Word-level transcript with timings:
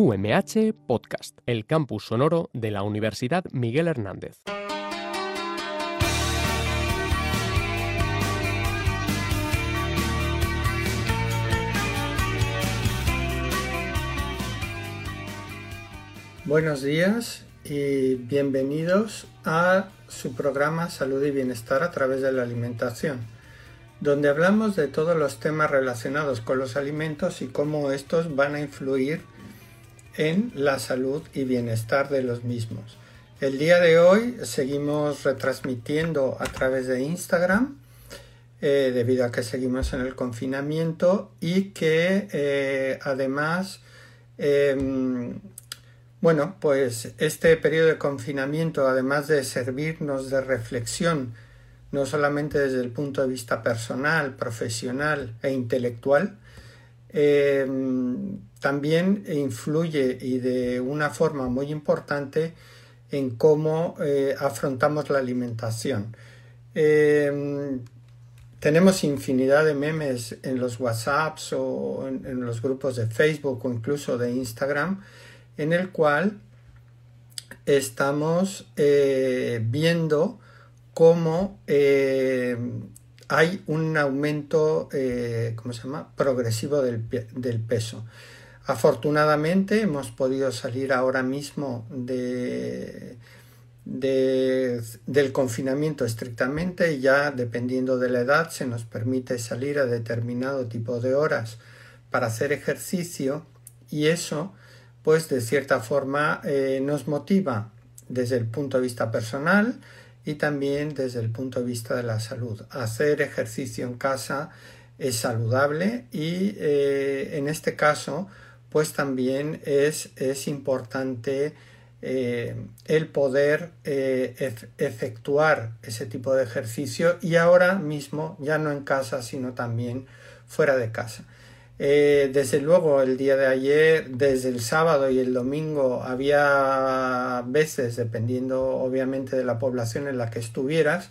UMH 0.00 0.74
Podcast, 0.86 1.40
el 1.44 1.66
campus 1.66 2.04
sonoro 2.04 2.50
de 2.52 2.70
la 2.70 2.84
Universidad 2.84 3.44
Miguel 3.50 3.88
Hernández. 3.88 4.38
Buenos 16.44 16.82
días 16.82 17.44
y 17.64 18.14
bienvenidos 18.14 19.26
a 19.44 19.88
su 20.06 20.36
programa 20.36 20.90
Salud 20.90 21.24
y 21.24 21.32
Bienestar 21.32 21.82
a 21.82 21.90
través 21.90 22.22
de 22.22 22.30
la 22.30 22.44
alimentación, 22.44 23.18
donde 24.00 24.28
hablamos 24.28 24.76
de 24.76 24.86
todos 24.86 25.16
los 25.16 25.40
temas 25.40 25.72
relacionados 25.72 26.40
con 26.40 26.60
los 26.60 26.76
alimentos 26.76 27.42
y 27.42 27.48
cómo 27.48 27.90
estos 27.90 28.36
van 28.36 28.54
a 28.54 28.60
influir 28.60 29.22
la 30.54 30.78
salud 30.78 31.22
y 31.34 31.44
bienestar 31.44 32.08
de 32.08 32.22
los 32.22 32.44
mismos. 32.44 32.96
El 33.40 33.58
día 33.58 33.78
de 33.78 33.98
hoy 33.98 34.36
seguimos 34.42 35.22
retransmitiendo 35.22 36.36
a 36.40 36.46
través 36.46 36.88
de 36.88 37.02
Instagram, 37.02 37.78
eh, 38.60 38.90
debido 38.92 39.24
a 39.24 39.30
que 39.30 39.44
seguimos 39.44 39.92
en 39.92 40.00
el 40.00 40.16
confinamiento 40.16 41.30
y 41.40 41.70
que 41.70 42.28
eh, 42.32 42.98
además 43.02 43.80
em, 44.38 45.38
bueno, 46.20 46.56
pues 46.58 47.12
este 47.18 47.56
periodo 47.56 47.86
de 47.86 47.98
confinamiento, 47.98 48.88
además 48.88 49.28
de 49.28 49.44
servirnos 49.44 50.30
de 50.30 50.40
reflexión, 50.40 51.34
no 51.92 52.06
solamente 52.06 52.58
desde 52.58 52.80
el 52.80 52.90
punto 52.90 53.22
de 53.22 53.28
vista 53.28 53.62
personal, 53.62 54.34
profesional 54.34 55.36
e 55.42 55.52
intelectual, 55.52 56.36
em, 57.10 58.38
también 58.60 59.24
influye 59.28 60.18
y 60.20 60.38
de 60.38 60.80
una 60.80 61.10
forma 61.10 61.48
muy 61.48 61.70
importante 61.70 62.54
en 63.10 63.30
cómo 63.36 63.94
eh, 64.00 64.34
afrontamos 64.38 65.10
la 65.10 65.18
alimentación. 65.18 66.16
Em, 66.74 67.80
tenemos 68.60 69.04
infinidad 69.04 69.64
de 69.64 69.74
memes 69.74 70.36
en 70.42 70.58
los 70.58 70.80
WhatsApps 70.80 71.52
o 71.52 72.08
en 72.08 72.44
los 72.44 72.60
grupos 72.60 72.96
de 72.96 73.06
Facebook 73.06 73.64
o 73.64 73.72
incluso 73.72 74.18
de 74.18 74.32
Instagram 74.32 75.00
en 75.56 75.72
el 75.72 75.90
cual 75.90 76.40
estamos 77.66 78.66
eh, 78.76 79.60
viendo 79.62 80.38
cómo 80.94 81.60
eh, 81.66 82.56
hay 83.28 83.62
un 83.66 83.96
aumento, 83.96 84.88
eh, 84.92 85.52
¿cómo 85.56 85.74
se 85.74 85.82
llama?, 85.82 86.12
progresivo 86.16 86.80
del, 86.82 87.00
peso. 87.60 88.04
Afortunadamente 88.66 89.82
hemos 89.82 90.10
podido 90.10 90.50
salir 90.50 90.92
ahora 90.92 91.22
mismo 91.22 91.86
de, 91.90 93.16
del 93.84 95.32
confinamiento 95.32 96.04
estrictamente 96.04 96.92
y 96.94 97.00
ya 97.00 97.30
dependiendo 97.30 97.98
de 97.98 98.10
la 98.10 98.20
edad 98.20 98.50
se 98.50 98.66
nos 98.66 98.84
permite 98.84 99.38
salir 99.38 99.78
a 99.78 99.86
determinado 99.86 100.66
tipo 100.66 101.00
de 101.00 101.14
horas 101.14 101.58
para 102.10 102.26
hacer 102.26 102.52
ejercicio 102.52 103.46
y 103.90 104.06
eso 104.06 104.52
pues 105.02 105.28
de 105.28 105.40
cierta 105.40 105.80
forma 105.80 106.42
eh, 106.44 106.80
nos 106.82 107.08
motiva 107.08 107.70
desde 108.08 108.36
el 108.36 108.46
punto 108.46 108.78
de 108.78 108.82
vista 108.82 109.10
personal 109.10 109.80
y 110.24 110.34
también 110.34 110.94
desde 110.94 111.20
el 111.20 111.30
punto 111.30 111.60
de 111.60 111.66
vista 111.66 111.94
de 111.96 112.02
la 112.02 112.20
salud. 112.20 112.62
Hacer 112.70 113.22
ejercicio 113.22 113.86
en 113.86 113.94
casa 113.94 114.50
es 114.98 115.16
saludable 115.16 116.06
y 116.12 116.54
eh, 116.58 117.30
en 117.34 117.48
este 117.48 117.76
caso 117.76 118.28
pues 118.70 118.92
también 118.92 119.62
es, 119.64 120.10
es 120.16 120.48
importante 120.48 121.54
eh, 122.02 122.54
el 122.84 123.08
poder 123.08 123.72
efectuar 123.84 125.72
ese 125.82 126.06
tipo 126.06 126.34
de 126.34 126.44
ejercicio 126.44 127.18
y 127.22 127.36
ahora 127.36 127.76
mismo 127.76 128.36
ya 128.40 128.58
no 128.58 128.70
en 128.70 128.84
casa 128.84 129.22
sino 129.22 129.54
también 129.54 130.06
fuera 130.46 130.76
de 130.76 130.92
casa. 130.92 131.24
Eh, 131.80 132.30
desde 132.32 132.60
luego, 132.60 133.02
el 133.02 133.16
día 133.16 133.36
de 133.36 133.46
ayer, 133.46 134.10
desde 134.10 134.48
el 134.48 134.60
sábado 134.60 135.10
y 135.10 135.20
el 135.20 135.32
domingo, 135.32 136.02
había 136.02 137.44
veces, 137.46 137.96
dependiendo 137.96 138.66
obviamente 138.66 139.36
de 139.36 139.44
la 139.44 139.58
población 139.60 140.08
en 140.08 140.18
la 140.18 140.30
que 140.30 140.40
estuvieras, 140.40 141.08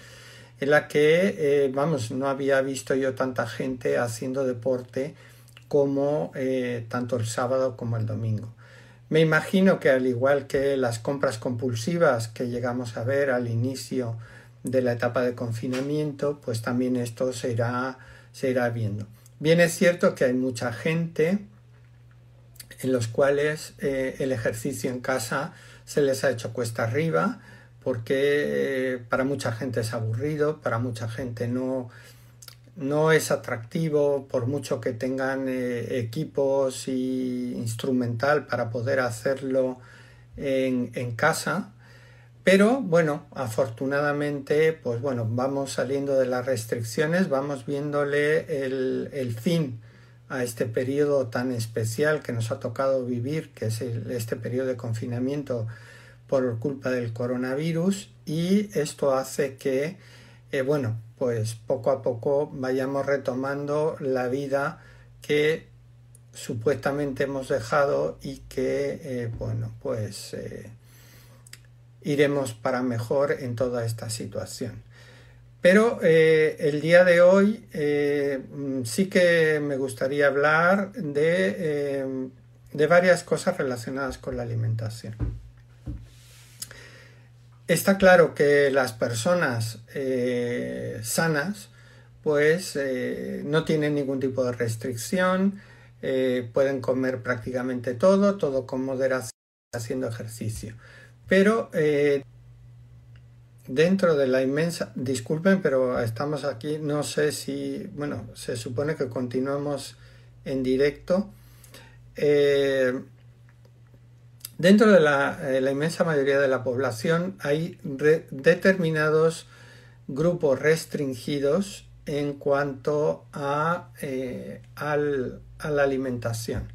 en 0.60 0.72
la 0.72 0.88
que, 0.88 1.36
eh, 1.38 1.72
vamos, 1.74 2.12
no 2.12 2.28
había 2.28 2.62
visto 2.62 2.96
yo 2.96 3.16
tanta 3.16 3.48
gente 3.48 3.98
haciendo 3.98 4.46
deporte 4.46 5.16
como 5.70 6.32
eh, 6.36 6.86
tanto 6.90 7.18
el 7.18 7.28
sábado 7.28 7.78
como 7.78 7.98
el 7.98 8.06
domingo. 8.06 8.54
Me 9.10 9.22
imagino 9.22 9.80
que 9.80 9.90
al 9.90 10.06
igual 10.08 10.48
que 10.48 10.76
las 10.78 11.00
compras 11.00 11.38
compulsivas 11.38 12.28
que 12.28 12.50
llegamos 12.50 12.98
a 12.98 13.04
ver 13.04 13.32
al 13.32 13.48
inicio 13.48 14.18
de 14.64 14.82
la 14.82 14.94
etapa 14.94 15.22
de 15.22 15.36
confinamiento, 15.36 16.42
pues 16.44 16.62
también 16.62 16.98
esto 16.98 17.32
se 17.34 17.56
se 18.34 18.50
irá 18.50 18.70
viendo. 18.70 19.08
Bien 19.40 19.60
es 19.60 19.74
cierto 19.74 20.16
que 20.16 20.26
hay 20.26 20.34
mucha 20.34 20.74
gente 20.74 21.38
en 22.82 22.92
los 22.92 23.08
cuales 23.08 23.74
eh, 23.78 24.16
el 24.18 24.32
ejercicio 24.32 24.90
en 24.90 25.00
casa 25.00 25.54
se 25.86 26.02
les 26.02 26.24
ha 26.24 26.32
hecho 26.32 26.54
cuesta 26.54 26.84
arriba 26.84 27.40
porque 27.84 28.16
eh, 28.16 28.98
para 28.98 29.24
mucha 29.24 29.52
gente 29.52 29.82
es 29.82 29.94
aburrido, 29.94 30.60
para 30.60 30.80
mucha 30.80 31.08
gente 31.08 31.48
no, 31.48 31.90
no 32.76 33.12
es 33.12 33.30
atractivo 33.30 34.28
por 34.28 34.48
mucho 34.48 34.82
que 34.82 34.92
tengan 34.92 35.48
eh, 35.48 36.00
equipos 36.00 36.88
y 36.88 37.54
instrumental 37.54 38.48
para 38.48 38.72
poder 38.72 39.00
hacerlo 39.00 39.78
en, 40.36 40.92
en 40.96 41.12
casa 41.16 41.74
pero 42.48 42.80
bueno, 42.80 43.26
afortunadamente, 43.36 44.72
pues 44.72 45.02
bueno, 45.02 45.28
vamos 45.30 45.74
saliendo 45.74 46.18
de 46.18 46.28
las 46.28 46.46
restricciones, 46.46 47.28
vamos 47.28 47.66
viéndole 47.66 48.64
el, 48.64 49.36
fin 49.38 49.82
a 50.30 50.46
este 50.46 50.66
periodo 50.66 51.28
tan 51.28 51.52
especial 51.52 52.22
que 52.22 52.32
nos 52.32 52.50
ha 52.50 52.62
tocado 52.62 53.04
vivir, 53.04 53.52
que 53.54 53.66
es 53.66 53.82
este 53.82 54.38
periodo 54.38 54.68
de 54.68 54.78
confinamiento 54.78 55.68
por 56.28 56.58
culpa 56.60 56.90
del 56.90 57.12
coronavirus 57.12 58.12
y 58.26 58.70
esto 58.80 59.14
hace 59.14 59.58
que, 59.58 59.98
eh, 60.54 60.62
bueno, 60.62 61.02
pues 61.18 61.56
poco 61.56 61.92
a 61.92 62.02
poco 62.02 62.50
vayamos 62.54 63.06
retomando 63.06 63.98
la 64.00 64.30
vida 64.30 64.82
que 65.22 65.68
supuestamente 66.34 67.26
hemos 67.26 67.50
dejado 67.50 68.18
y 68.22 68.38
que, 68.48 69.02
eh, 69.04 69.32
bueno, 69.38 69.74
pues... 69.82 70.34
Eh, 70.34 70.77
iremos 72.08 72.54
para 72.54 72.82
mejor 72.84 73.34
en 73.42 73.56
toda 73.56 73.86
esta 73.86 74.10
situación. 74.10 74.82
Pero 75.62 76.00
eh, 76.02 76.56
el 76.60 76.80
día 76.80 77.04
de 77.04 77.20
hoy 77.20 77.68
eh, 77.74 78.42
sí 78.86 79.08
que 79.08 79.60
me 79.60 79.76
gustaría 79.76 80.28
hablar 80.28 80.94
de, 80.94 81.56
eh, 81.58 82.30
de, 82.72 82.88
varias 82.88 83.24
cosas 83.24 83.58
relacionadas 83.58 84.18
con 84.18 84.38
la 84.38 84.44
alimentación. 84.44 85.16
Está 87.68 87.98
claro 87.98 88.34
que 88.34 88.72
las 88.72 88.94
personas 88.94 89.80
sanas 91.04 91.70
pues 92.24 92.80
no 93.44 93.66
tienen 93.66 93.96
ningún 93.96 94.22
tipo 94.22 94.46
de 94.46 94.54
restricción, 94.54 95.60
pueden 96.00 96.80
comer 96.80 97.22
prácticamente 97.22 97.94
todo, 97.94 98.38
todo 98.38 98.66
con 98.66 98.86
moderación 98.86 99.32
haciendo 99.74 100.08
ejercicio. 100.08 100.76
Pero 101.28 101.70
eh, 101.74 102.24
dentro 103.68 104.16
de 104.16 104.28
la 104.28 104.42
inmensa, 104.42 104.92
disculpen, 104.96 105.62
pero 105.62 106.00
estamos 106.00 106.46
aquí, 106.46 106.78
no 106.80 107.04
sé 107.04 107.32
si, 107.32 107.90
bueno, 107.96 108.30
se 108.34 108.56
supone 108.56 108.96
que 108.96 109.10
continuamos 109.10 109.98
en 110.46 110.64
directo. 110.64 111.30
Eh, 112.16 112.94
dentro 114.58 114.90
de 114.92 115.00
eh, 115.00 115.62
la, 115.62 115.72
inmensa 115.72 116.06
mayoría 116.06 116.40
de 116.40 116.48
la 116.48 116.64
población 116.64 117.36
hay 117.42 117.78
determinados 117.84 119.48
grupos 120.08 120.60
restringidos 120.60 121.86
en 122.06 122.36
cuanto 122.36 123.26
a, 123.34 123.90
a 124.78 124.98
la 124.98 125.84
alimentación. 125.84 126.72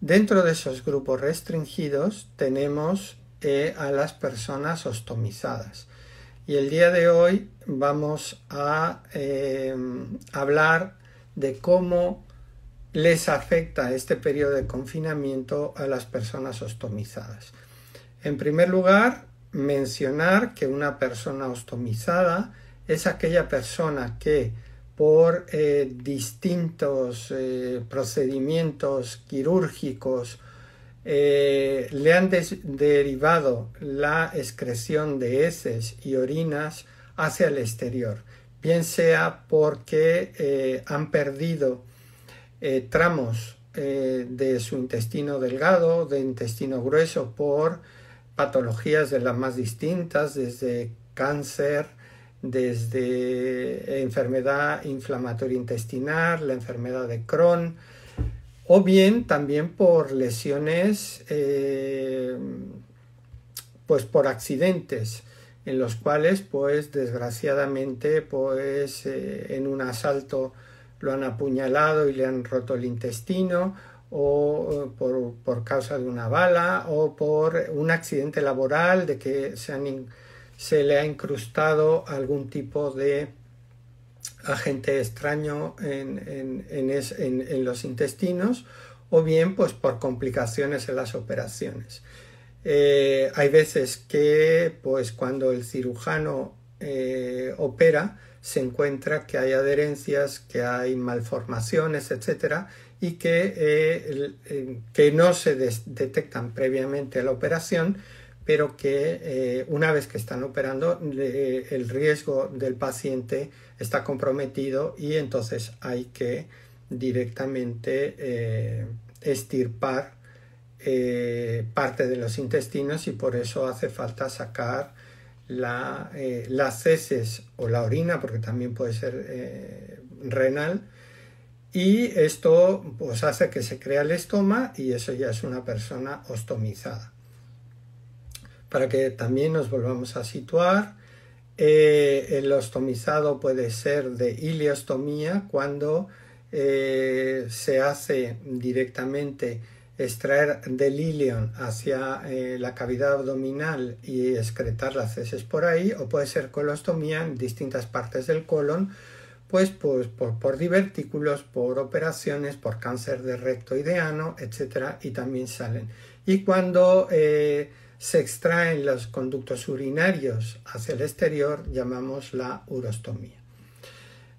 Dentro 0.00 0.42
de 0.42 0.52
esos 0.52 0.82
grupos 0.82 1.20
restringidos 1.20 2.30
tenemos 2.36 3.18
a 3.76 3.90
las 3.90 4.12
personas 4.12 4.86
ostomizadas. 4.86 5.88
Y 6.46 6.56
el 6.56 6.70
día 6.70 6.90
de 6.90 7.08
hoy 7.08 7.50
vamos 7.66 8.42
a 8.50 9.02
eh, 9.14 9.74
hablar 10.32 10.96
de 11.34 11.58
cómo 11.58 12.24
les 12.92 13.28
afecta 13.28 13.92
este 13.92 14.16
periodo 14.16 14.52
de 14.52 14.66
confinamiento 14.66 15.74
a 15.76 15.86
las 15.86 16.04
personas 16.04 16.62
ostomizadas. 16.62 17.52
En 18.22 18.36
primer 18.38 18.68
lugar, 18.68 19.26
mencionar 19.52 20.54
que 20.54 20.66
una 20.66 20.98
persona 20.98 21.48
ostomizada 21.48 22.52
es 22.86 23.06
aquella 23.06 23.48
persona 23.48 24.18
que 24.18 24.52
por 24.96 25.46
eh, 25.52 25.90
distintos 25.94 27.32
eh, 27.32 27.82
procedimientos 27.88 29.22
quirúrgicos 29.28 30.38
eh, 31.04 31.88
le 31.90 32.12
han 32.12 32.30
derivado 32.62 33.70
la 33.80 34.30
excreción 34.34 35.18
de 35.18 35.46
heces 35.46 35.96
y 36.04 36.14
orinas 36.14 36.86
hacia 37.16 37.48
el 37.48 37.58
exterior, 37.58 38.22
bien 38.62 38.84
sea 38.84 39.44
porque 39.48 40.32
eh, 40.38 40.84
han 40.86 41.10
perdido 41.10 41.82
eh, 42.60 42.86
tramos 42.88 43.58
de 43.74 44.60
su 44.60 44.76
intestino 44.76 45.38
delgado, 45.38 46.04
de 46.04 46.20
intestino 46.20 46.84
grueso, 46.84 47.30
por 47.34 47.80
patologías 48.36 49.08
de 49.08 49.18
las 49.18 49.34
más 49.34 49.56
distintas, 49.56 50.34
desde 50.34 50.90
cáncer, 51.14 51.86
desde 52.42 54.02
enfermedad 54.02 54.84
inflamatoria 54.84 55.56
intestinal, 55.56 56.48
la 56.48 56.52
enfermedad 56.52 57.08
de 57.08 57.22
Crohn, 57.24 57.76
o 58.66 58.82
bien 58.82 59.26
también 59.26 59.70
por 59.70 60.12
lesiones, 60.12 61.24
eh, 61.28 62.36
pues 63.86 64.04
por 64.04 64.26
accidentes 64.26 65.24
en 65.64 65.78
los 65.78 65.94
cuales, 65.96 66.40
pues 66.42 66.90
desgraciadamente, 66.92 68.22
pues 68.22 69.06
eh, 69.06 69.56
en 69.56 69.66
un 69.66 69.80
asalto 69.80 70.52
lo 71.00 71.12
han 71.12 71.24
apuñalado 71.24 72.08
y 72.08 72.12
le 72.12 72.26
han 72.26 72.44
roto 72.44 72.74
el 72.74 72.84
intestino, 72.84 73.76
o 74.10 74.92
por, 74.98 75.34
por 75.44 75.64
causa 75.64 75.98
de 75.98 76.04
una 76.04 76.28
bala, 76.28 76.86
o 76.88 77.16
por 77.16 77.70
un 77.70 77.90
accidente 77.90 78.42
laboral 78.42 79.06
de 79.06 79.18
que 79.18 79.56
se 79.56 79.72
han 79.72 80.06
se 80.56 80.84
le 80.84 80.98
ha 80.98 81.04
incrustado 81.04 82.04
algún 82.06 82.48
tipo 82.48 82.90
de 82.92 83.28
agente 84.44 85.00
extraño 85.00 85.76
en, 85.80 87.64
los 87.64 87.84
intestinos 87.84 88.64
o 89.10 89.22
bien 89.22 89.54
pues 89.54 89.72
por 89.72 89.98
complicaciones 89.98 90.88
en 90.88 90.96
las 90.96 91.14
operaciones. 91.14 92.02
Eh, 92.64 93.30
hay 93.34 93.48
veces 93.48 93.96
que 93.96 94.76
pues 94.82 95.12
cuando 95.12 95.52
el 95.52 95.64
cirujano 95.64 96.54
eh, 96.80 97.54
opera 97.58 98.20
se 98.40 98.60
encuentra 98.60 99.26
que 99.26 99.38
hay 99.38 99.52
adherencias, 99.52 100.40
que 100.40 100.62
hay 100.62 100.96
malformaciones, 100.96 102.10
etcétera, 102.10 102.68
y 103.00 103.12
que, 103.12 103.54
eh, 103.56 104.78
que 104.92 105.12
no 105.12 105.32
se 105.34 105.54
detectan 105.56 106.52
previamente 106.52 107.20
a 107.20 107.22
la 107.24 107.30
operación, 107.30 107.98
pero 108.44 108.76
que 108.76 109.20
eh, 109.22 109.64
una 109.68 109.92
vez 109.92 110.06
que 110.06 110.18
están 110.18 110.42
operando 110.42 111.00
el 111.00 111.88
riesgo 111.88 112.48
del 112.48 112.74
paciente 112.74 113.50
está 113.78 114.02
comprometido 114.02 114.94
y 114.98 115.14
entonces 115.14 115.72
hay 115.80 116.06
que 116.06 116.46
directamente 116.90 118.16
eh, 118.18 118.86
estirpar 119.20 120.14
eh, 120.80 121.64
parte 121.74 122.08
de 122.08 122.16
los 122.16 122.38
intestinos 122.38 123.06
y 123.06 123.12
por 123.12 123.36
eso 123.36 123.66
hace 123.66 123.88
falta 123.88 124.28
sacar 124.28 124.94
las 125.48 126.86
heces 126.86 127.42
o 127.56 127.68
la 127.68 127.82
orina 127.82 128.20
porque 128.20 128.38
también 128.38 128.74
puede 128.74 128.94
ser 128.94 130.00
renal. 130.24 130.80
Y 131.74 132.06
esto 132.18 132.94
pues 132.98 133.22
hace 133.22 133.50
que 133.50 133.62
se 133.62 133.78
crea 133.78 134.02
el 134.02 134.12
estoma 134.12 134.72
y 134.76 134.92
eso 134.92 135.12
ya 135.12 135.30
es 135.30 135.42
una 135.42 135.64
persona 135.64 136.22
ostomizada 136.28 137.11
para 138.72 138.88
que 138.88 139.10
también 139.10 139.52
nos 139.52 139.68
volvamos 139.68 140.16
a 140.16 140.24
situar. 140.24 140.94
Eh, 141.58 142.38
el 142.38 142.50
ostomizado 142.50 143.38
puede 143.38 143.70
ser 143.70 144.12
de 144.12 144.30
iliostomía 144.32 145.44
cuando 145.50 146.08
eh, 146.50 147.46
se 147.50 147.82
hace 147.82 148.38
directamente 148.46 149.60
extraer 149.98 150.62
del 150.62 150.98
ilion 150.98 151.52
hacia 151.56 152.22
eh, 152.24 152.56
la 152.58 152.74
cavidad 152.74 153.12
abdominal 153.12 153.98
y 154.02 154.36
excretar 154.36 154.96
las 154.96 155.18
heces 155.18 155.42
por 155.42 155.66
ahí, 155.66 155.92
o 155.92 156.08
puede 156.08 156.26
ser 156.26 156.50
colostomía 156.50 157.24
en 157.24 157.36
distintas 157.36 157.84
partes 157.84 158.26
del 158.26 158.46
colon, 158.46 158.88
pues, 159.48 159.68
pues 159.68 160.06
por, 160.06 160.38
por, 160.38 160.56
divertículos, 160.56 161.42
por 161.42 161.78
operaciones, 161.78 162.56
por 162.56 162.80
cáncer 162.80 163.20
de 163.20 163.36
recto 163.36 163.76
y 163.76 163.82
de 163.82 163.98
ano, 163.98 164.34
etc. 164.38 164.94
Y 165.02 165.10
también 165.10 165.46
salen. 165.46 165.90
Y 166.24 166.42
cuando 166.42 167.08
se 168.02 168.18
extraen 168.18 168.84
los 168.84 169.06
conductos 169.06 169.68
urinarios 169.68 170.58
hacia 170.64 170.94
el 170.94 171.02
exterior, 171.02 171.70
llamamos 171.70 172.34
la 172.34 172.64
urostomía. 172.66 173.38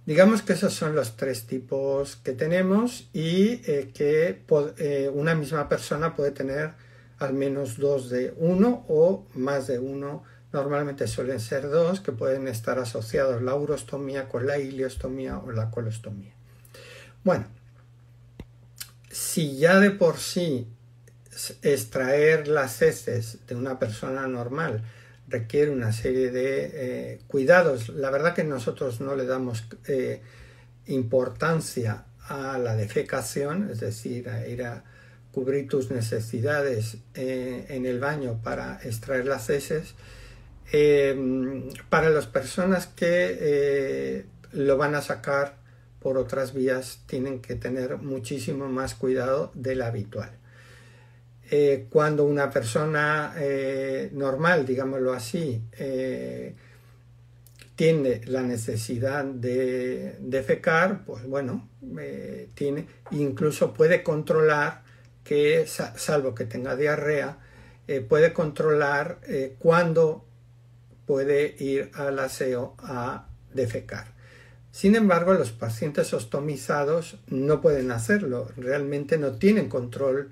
Digamos 0.05 0.41
que 0.41 0.51
esos 0.51 0.73
son 0.73 0.95
los 0.95 1.15
tres 1.15 1.47
tipos 1.47 2.17
que 2.17 2.33
tenemos 2.33 3.07
y 3.13 3.61
eh, 3.65 3.91
que 3.93 4.43
eh, 4.79 5.09
una 5.13 5.33
misma 5.33 5.69
persona 5.69 6.13
puede 6.13 6.31
tener 6.31 6.73
al 7.19 7.35
menos 7.35 7.77
dos 7.77 8.09
de 8.09 8.33
uno 8.35 8.83
o 8.89 9.27
más 9.33 9.67
de 9.67 9.79
uno. 9.79 10.25
Normalmente 10.51 11.07
suelen 11.07 11.39
ser 11.39 11.69
dos 11.69 12.01
que 12.01 12.11
pueden 12.11 12.49
estar 12.49 12.79
asociados 12.79 13.41
la 13.41 13.55
urostomía 13.55 14.27
con 14.27 14.45
la 14.45 14.59
iliostomía 14.59 15.37
o 15.37 15.53
la 15.53 15.71
colostomía. 15.71 16.33
Bueno, 17.23 17.45
si 19.09 19.55
ya 19.55 19.79
de 19.79 19.91
por 19.91 20.17
sí 20.17 20.67
extraer 21.61 22.47
las 22.47 22.81
heces 22.81 23.39
de 23.47 23.55
una 23.55 23.79
persona 23.79 24.27
normal 24.27 24.83
requiere 25.27 25.71
una 25.71 25.91
serie 25.91 26.31
de 26.31 26.71
eh, 26.73 27.21
cuidados. 27.27 27.89
La 27.89 28.09
verdad 28.09 28.33
que 28.33 28.43
nosotros 28.43 29.01
no 29.01 29.15
le 29.15 29.25
damos 29.25 29.63
eh, 29.87 30.21
importancia 30.87 32.05
a 32.27 32.57
la 32.57 32.75
defecación, 32.75 33.69
es 33.71 33.79
decir, 33.79 34.29
a 34.29 34.47
ir 34.47 34.63
a 34.63 34.83
cubrir 35.31 35.67
tus 35.67 35.91
necesidades 35.91 36.97
eh, 37.15 37.65
en 37.69 37.85
el 37.85 37.99
baño 37.99 38.41
para 38.43 38.79
extraer 38.83 39.25
las 39.25 39.49
heces. 39.49 39.95
para 41.89 42.09
las 42.09 42.27
personas 42.27 42.87
que 42.87 44.25
lo 44.51 44.77
van 44.77 44.95
a 44.95 45.01
sacar 45.01 45.57
por 45.99 46.17
otras 46.17 46.53
vías 46.53 46.99
tienen 47.07 47.41
que 47.41 47.55
tener 47.55 47.97
muchísimo 47.97 48.67
más 48.67 48.93
cuidado 48.95 49.51
del 49.55 49.81
habitual. 49.81 50.31
Eh, 51.51 51.87
cuando 51.89 52.25
una 52.25 52.49
persona 52.49 53.33
eh, 53.37 54.09
normal, 54.13 54.65
digámoslo 54.65 55.13
así, 55.13 55.61
eh, 55.77 56.55
tiene 57.75 58.21
la 58.25 58.41
necesidad 58.43 59.25
de 59.25 60.15
defecar, 60.19 61.03
pues 61.05 61.25
bueno, 61.25 61.69
tiene, 62.53 62.87
incluso 63.11 63.73
puede 63.73 64.03
controlar 64.03 64.83
que, 65.23 65.65
salvo 65.67 66.35
que 66.35 66.45
tenga 66.45 66.75
diarrea, 66.75 67.39
puede 68.07 68.31
controlar 68.31 69.19
cuándo 69.57 70.23
puede 71.07 71.55
ir 71.57 71.89
al 71.95 72.19
aseo 72.19 72.75
a 72.77 73.27
defecar. 73.53 74.13
Sin 74.71 74.95
embargo, 74.95 75.33
los 75.33 75.51
pacientes 75.51 76.13
ostomizados 76.13 77.17
no 77.27 77.59
pueden 77.59 77.91
hacerlo, 77.91 78.49
realmente 78.55 79.17
no 79.17 79.33
tienen 79.33 79.67
control 79.67 80.31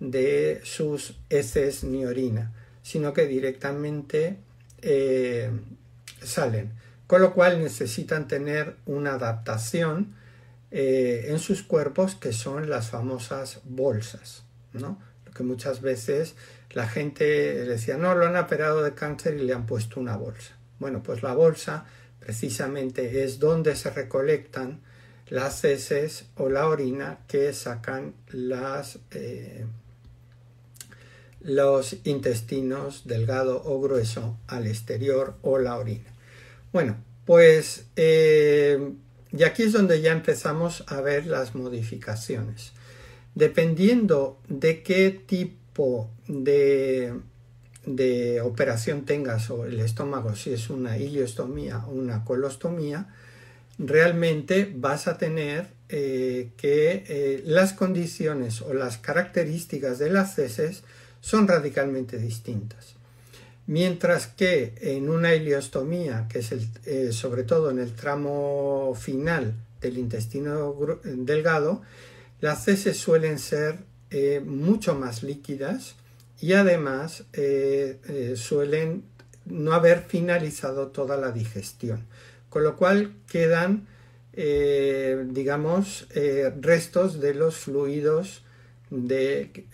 de 0.00 0.60
sus 0.64 1.18
heces 1.28 1.84
ni 1.84 2.04
orina, 2.04 2.52
sino 2.82 3.12
que 3.12 3.26
directamente 3.26 4.38
eh, 4.82 5.50
salen. 6.22 6.72
Con 7.06 7.22
lo 7.22 7.32
cual 7.32 7.60
necesitan 7.60 8.28
tener 8.28 8.76
una 8.86 9.14
adaptación 9.14 10.14
eh, 10.70 11.26
en 11.28 11.38
sus 11.38 11.62
cuerpos 11.62 12.14
que 12.14 12.32
son 12.32 12.68
las 12.68 12.90
famosas 12.90 13.60
bolsas, 13.64 14.44
¿no? 14.74 15.00
Que 15.34 15.42
muchas 15.42 15.80
veces 15.80 16.34
la 16.70 16.86
gente 16.86 17.24
decía, 17.64 17.96
no, 17.96 18.14
lo 18.14 18.26
han 18.26 18.36
operado 18.36 18.82
de 18.82 18.92
cáncer 18.92 19.34
y 19.38 19.44
le 19.44 19.54
han 19.54 19.64
puesto 19.64 20.00
una 20.00 20.16
bolsa. 20.16 20.56
Bueno, 20.78 21.02
pues 21.02 21.22
la 21.22 21.32
bolsa 21.32 21.86
precisamente 22.20 23.24
es 23.24 23.38
donde 23.38 23.74
se 23.74 23.90
recolectan 23.90 24.80
las 25.28 25.64
heces 25.64 26.26
o 26.36 26.48
la 26.48 26.68
orina 26.68 27.20
que 27.26 27.52
sacan 27.52 28.14
las 28.28 28.98
eh, 29.12 29.64
los 31.40 31.96
intestinos 32.04 33.06
delgado 33.06 33.62
o 33.64 33.80
grueso 33.80 34.38
al 34.46 34.66
exterior 34.66 35.36
o 35.42 35.58
la 35.58 35.76
orina. 35.76 36.12
Bueno, 36.72 36.96
pues 37.24 37.86
eh, 37.96 38.92
y 39.36 39.42
aquí 39.44 39.64
es 39.64 39.72
donde 39.72 40.00
ya 40.00 40.12
empezamos 40.12 40.84
a 40.86 41.00
ver 41.00 41.26
las 41.26 41.54
modificaciones. 41.54 42.72
Dependiendo 43.34 44.40
de 44.48 44.82
qué 44.82 45.10
tipo 45.10 46.10
de, 46.26 47.12
de 47.84 48.40
operación 48.40 49.04
tengas 49.04 49.50
o 49.50 49.66
el 49.66 49.80
estómago, 49.80 50.34
si 50.34 50.52
es 50.52 50.70
una 50.70 50.98
iliostomía 50.98 51.84
o 51.86 51.90
una 51.90 52.24
colostomía, 52.24 53.14
realmente 53.78 54.72
vas 54.74 55.06
a 55.06 55.18
tener 55.18 55.68
eh, 55.90 56.50
que 56.56 57.04
eh, 57.06 57.42
las 57.44 57.74
condiciones 57.74 58.62
o 58.62 58.74
las 58.74 58.98
características 58.98 59.98
de 59.98 60.10
las 60.10 60.38
heces 60.38 60.82
son 61.20 61.48
radicalmente 61.48 62.18
distintas. 62.18 62.98
Mientras 63.68 64.26
que 64.28 64.72
en 64.80 65.10
una 65.10 65.34
iliostomía, 65.34 66.26
que 66.30 66.38
es 66.38 66.52
eh, 66.86 67.12
sobre 67.12 67.42
todo 67.42 67.70
en 67.70 67.78
el 67.78 67.92
tramo 67.92 68.96
final 68.98 69.54
del 69.82 69.98
intestino 69.98 70.74
delgado, 71.04 71.82
las 72.40 72.66
heces 72.66 72.96
suelen 72.96 73.38
ser 73.38 73.80
eh, 74.10 74.40
mucho 74.42 74.94
más 74.94 75.22
líquidas 75.22 75.96
y 76.40 76.54
además 76.54 77.24
eh, 77.34 78.34
suelen 78.36 79.04
no 79.44 79.74
haber 79.74 80.00
finalizado 80.00 80.86
toda 80.86 81.18
la 81.18 81.30
digestión, 81.30 82.06
con 82.48 82.64
lo 82.64 82.74
cual 82.74 83.12
quedan, 83.26 83.86
digamos, 84.34 86.06
restos 86.60 87.20
de 87.20 87.34
los 87.34 87.56
fluidos 87.56 88.44
de, 88.90 89.66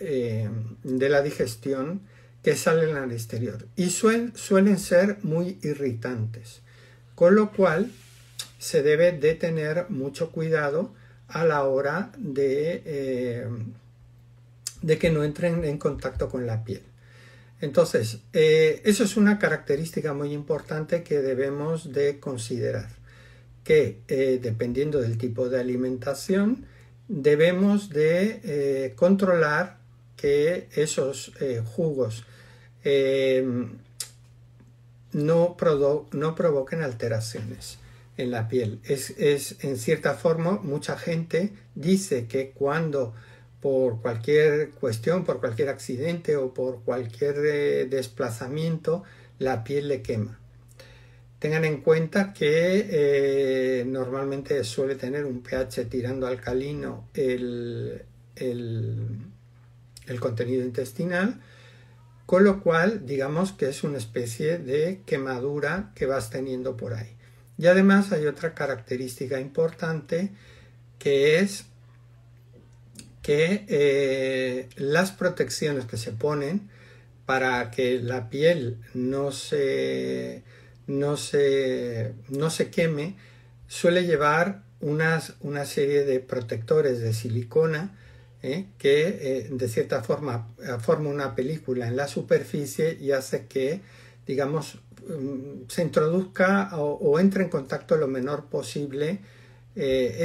de, 0.83 1.09
la 1.09 1.21
digestión 1.21 2.01
que 2.43 2.55
salen 2.55 2.95
al 2.95 3.11
exterior 3.11 3.67
y 3.75 3.89
suelen 3.89 4.79
ser 4.79 5.17
muy 5.23 5.57
irritantes, 5.63 6.61
con 7.15 7.35
lo 7.35 7.51
cual 7.51 7.91
se 8.59 8.83
debe 8.83 9.11
de 9.11 9.35
tener 9.35 9.89
mucho 9.89 10.31
cuidado 10.31 10.93
a 11.27 11.45
la 11.45 11.63
hora 11.63 12.11
de, 12.17 12.81
eh, 12.85 13.47
de 14.81 14.97
que 14.97 15.11
no 15.11 15.23
entren 15.23 15.63
en 15.63 15.77
contacto 15.77 16.29
con 16.29 16.45
la 16.45 16.63
piel. 16.63 16.83
Entonces, 17.61 18.19
eh, 18.33 18.81
eso 18.85 19.03
es 19.03 19.17
una 19.17 19.39
característica 19.39 20.13
muy 20.13 20.33
importante 20.33 21.03
que 21.03 21.21
debemos 21.21 21.93
de 21.93 22.19
considerar, 22.19 22.89
que 23.63 24.01
eh, 24.07 24.39
dependiendo 24.41 25.01
del 25.01 25.17
tipo 25.17 25.49
de 25.49 25.59
alimentación, 25.59 26.65
debemos 27.07 27.89
de 27.89 28.93
controlar 28.95 29.77
que 30.17 30.67
esos 30.75 31.31
jugos 31.65 32.25
no, 35.13 35.57
no 36.11 36.35
provoquen 36.35 36.81
alteraciones 36.81 37.79
en 38.17 38.31
la 38.31 38.47
piel. 38.47 38.79
Es, 38.83 39.55
en 39.63 39.77
cierta 39.77 40.13
forma, 40.13 40.59
mucha 40.61 40.97
gente 40.97 41.53
dice 41.75 42.27
que 42.27 42.51
cuando 42.51 43.13
por 43.61 44.01
cualquier 44.01 44.71
cuestión, 44.71 45.23
por 45.23 45.39
cualquier 45.39 45.69
accidente 45.69 46.37
o 46.37 46.53
por 46.53 46.81
cualquier 46.83 47.35
eh, 47.45 47.85
desplazamiento, 47.85 49.03
la 49.39 49.63
piel 49.63 49.87
le 49.87 50.01
quema. 50.01 50.39
Tengan 51.45 51.65
en 51.65 51.81
cuenta 51.81 52.33
que 52.33 52.87
eh, 52.89 53.85
normalmente 53.85 54.63
suele 54.63 54.95
tener 54.95 55.25
un 55.25 55.43
pH 55.43 55.85
tirando 55.85 56.25
alcalino 56.25 57.07
el, 57.13 58.01
el 58.35 60.19
contenido 60.19 60.65
intestinal, 60.65 61.39
con 62.25 62.43
lo 62.43 62.63
cual 62.63 63.05
digamos 63.05 63.51
que 63.51 63.69
es 63.69 63.83
una 63.83 63.99
especie 63.99 64.57
de 64.57 65.03
quemadura 65.05 65.91
que 65.93 66.07
vas 66.07 66.31
teniendo 66.31 66.77
por 66.77 66.95
ahí. 66.95 67.15
Y 67.59 67.67
además 67.67 68.11
hay 68.11 68.25
otra 68.25 68.55
característica 68.55 69.39
importante 69.39 70.31
que 70.97 71.37
es 71.37 71.65
que 73.21 73.67
eh, 73.67 74.67
las 74.77 75.11
protecciones 75.11 75.85
que 75.85 75.97
se 75.97 76.11
ponen 76.11 76.71
para 77.27 77.69
que 77.69 77.99
la 77.99 78.31
piel 78.31 78.77
no 78.95 79.31
se, 79.31 80.43
no 80.87 81.17
se, 81.17 82.13
no 82.29 82.49
se 82.49 82.69
queme 82.69 83.15
suele 83.67 84.05
llevar 84.05 84.63
unas, 84.81 85.33
una 85.41 85.65
serie 85.65 86.05
de 86.05 86.19
protectores 86.19 86.99
de 86.99 87.13
silicona 87.13 87.97
eh, 88.43 88.65
que 88.77 89.07
eh, 89.07 89.47
de 89.49 89.67
cierta 89.67 90.03
forma 90.03 90.49
forma 90.79 91.09
una 91.09 91.35
película 91.35 91.87
en 91.87 91.95
la 91.95 92.07
superficie 92.07 92.97
y 92.99 93.11
hace 93.11 93.47
que 93.47 93.81
digamos 94.27 94.79
Mm, 95.07 95.67
se 95.67 95.83
introduzca 95.83 96.71
o, 96.77 97.19
entre 97.19 97.43
en 97.43 97.49
contacto 97.49 97.95
lo 97.95 98.07
menor 98.07 98.45
posible 98.45 99.19
eh, 99.75 100.17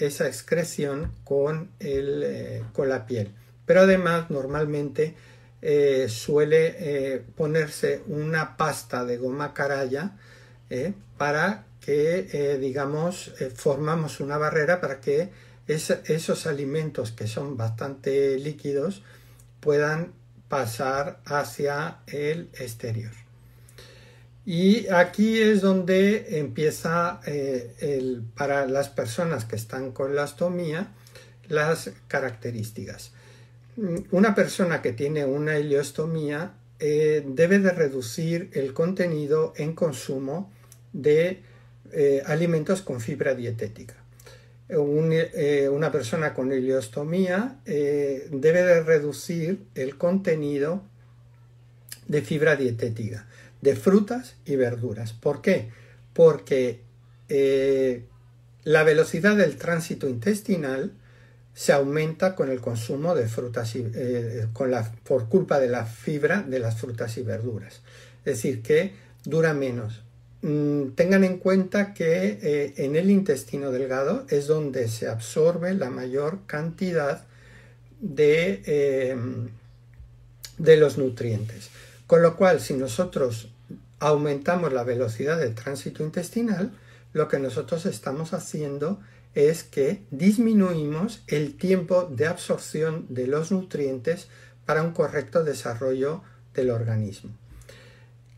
esa 0.00 0.26
excreción 0.26 1.12
con, 1.24 1.70
el, 1.78 2.22
eh, 2.24 2.62
con, 2.72 2.88
la 2.88 3.06
piel. 3.06 3.30
Pero 3.66 3.82
además 3.82 4.30
normalmente 4.30 5.14
eh, 5.62 6.06
suele 6.08 7.24
ponerse 7.34 8.02
una 8.06 8.56
pasta 8.56 9.04
de 9.04 9.16
goma 9.16 9.54
caraya 9.54 10.16
para 11.16 11.64
que 11.80 12.58
digamos 12.60 13.32
formamos 13.54 14.20
una 14.20 14.36
barrera 14.36 14.80
para 14.80 15.00
que 15.00 15.30
esos 15.66 16.46
alimentos 16.46 17.12
que 17.12 17.26
son 17.26 17.56
bastante 17.56 18.38
líquidos 18.38 19.02
puedan 19.60 20.12
pasar 20.48 21.20
hacia 21.24 21.98
el 22.06 22.48
exterior. 22.54 23.12
Y 24.44 24.86
aquí 24.88 25.40
es 25.40 25.60
donde 25.60 26.38
empieza 26.38 27.20
eh, 27.26 28.22
para 28.36 28.66
las 28.66 28.88
personas 28.88 29.44
que 29.44 29.56
están 29.56 29.90
con 29.90 30.14
la 30.14 30.22
ostomía 30.22 30.92
las 31.48 31.90
características. 32.06 33.12
Una 34.10 34.34
persona 34.34 34.80
que 34.82 34.92
tiene 34.92 35.24
una 35.24 35.58
ileostomía 35.58 36.54
eh, 36.78 37.24
debe 37.26 37.58
de 37.58 37.70
reducir 37.70 38.50
el 38.54 38.72
contenido 38.72 39.52
en 39.56 39.74
consumo 39.74 40.50
de 40.92 41.42
eh, 41.92 42.22
alimentos 42.26 42.82
con 42.82 43.00
fibra 43.00 43.34
dietética. 43.34 43.94
una 44.68 45.92
persona 45.92 46.34
con 46.34 46.52
ileostomía 46.52 47.60
debe 47.64 48.62
de 48.64 48.82
reducir 48.82 49.60
el 49.76 49.96
contenido 49.96 50.82
de 52.08 52.22
fibra 52.22 52.56
dietética 52.56 53.26
de 53.60 53.76
frutas 53.76 54.36
y 54.44 54.56
verduras. 54.56 55.12
¿Por 55.12 55.42
qué? 55.42 55.70
Porque 56.12 56.80
eh, 57.28 58.04
la 58.64 58.82
velocidad 58.84 59.36
del 59.36 59.56
tránsito 59.56 60.08
intestinal 60.08 60.92
se 61.56 61.72
aumenta 61.72 62.34
con 62.34 62.50
el 62.50 62.60
consumo 62.60 63.14
de 63.14 63.28
frutas 63.28 63.74
y, 63.76 63.90
eh, 63.94 64.46
con 64.52 64.70
la, 64.70 64.92
por 65.04 65.30
culpa 65.30 65.58
de 65.58 65.68
la 65.68 65.86
fibra 65.86 66.42
de 66.42 66.58
las 66.58 66.78
frutas 66.78 67.16
y 67.16 67.22
verduras. 67.22 67.80
Es 68.26 68.34
decir, 68.36 68.60
que 68.60 68.92
dura 69.24 69.54
menos. 69.54 70.02
Mm, 70.42 70.90
tengan 70.90 71.24
en 71.24 71.38
cuenta 71.38 71.94
que 71.94 72.38
eh, 72.42 72.74
en 72.76 72.94
el 72.94 73.10
intestino 73.10 73.72
delgado 73.72 74.26
es 74.28 74.46
donde 74.48 74.86
se 74.88 75.08
absorbe 75.08 75.72
la 75.72 75.88
mayor 75.88 76.40
cantidad 76.46 77.24
de, 78.00 79.16
de 80.58 80.76
los 80.76 80.98
nutrientes. 80.98 81.70
Con 82.06 82.20
lo 82.20 82.36
cual, 82.36 82.60
si 82.60 82.74
nosotros 82.74 83.48
aumentamos 83.98 84.74
la 84.74 84.84
velocidad 84.84 85.38
del 85.38 85.54
tránsito 85.54 86.04
intestinal, 86.04 86.70
lo 87.14 87.28
que 87.28 87.38
nosotros 87.38 87.86
estamos 87.86 88.34
haciendo 88.34 89.00
es 89.00 89.06
que 89.36 90.02
disminuimos 90.10 91.22
el 91.26 91.58
tiempo 91.58 92.04
de 92.04 92.26
absorción 92.26 93.04
de 93.10 93.26
los 93.26 93.52
nutrientes 93.52 94.28
para 94.64 94.82
un 94.82 94.92
correcto 94.92 95.44
desarrollo 95.44 96.22
del 96.54 96.70
organismo. 96.70 97.36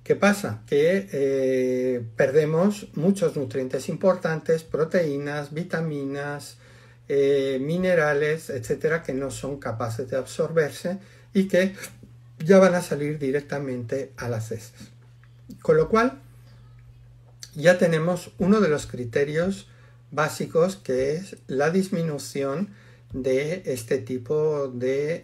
¿Qué 0.02 0.16
pasa? 0.16 0.62
Que 0.66 1.08
eh, 1.12 2.04
perdemos 2.16 2.88
muchos 2.94 3.36
nutrientes 3.36 3.88
importantes, 3.88 4.64
proteínas, 4.64 5.54
vitaminas, 5.54 6.56
eh, 7.08 7.58
minerales, 7.60 8.50
etcétera, 8.50 9.04
que 9.04 9.14
no 9.14 9.30
son 9.30 9.60
capaces 9.60 10.10
de 10.10 10.16
absorberse 10.16 10.98
y 11.32 11.46
que 11.46 11.74
ya 12.44 12.58
van 12.58 12.74
a 12.74 12.82
salir 12.82 13.20
directamente 13.20 14.12
a 14.16 14.28
las 14.28 14.50
heces. 14.50 14.72
Con 15.62 15.76
lo 15.76 15.88
cual, 15.88 16.20
ya 17.54 17.78
tenemos 17.78 18.32
uno 18.38 18.60
de 18.60 18.68
los 18.68 18.88
criterios 18.88 19.68
básicos 20.10 20.76
que 20.76 21.14
es 21.14 21.36
la 21.46 21.70
disminución 21.70 22.70
de 23.12 23.62
este 23.66 23.98
tipo 23.98 24.68
de, 24.68 25.22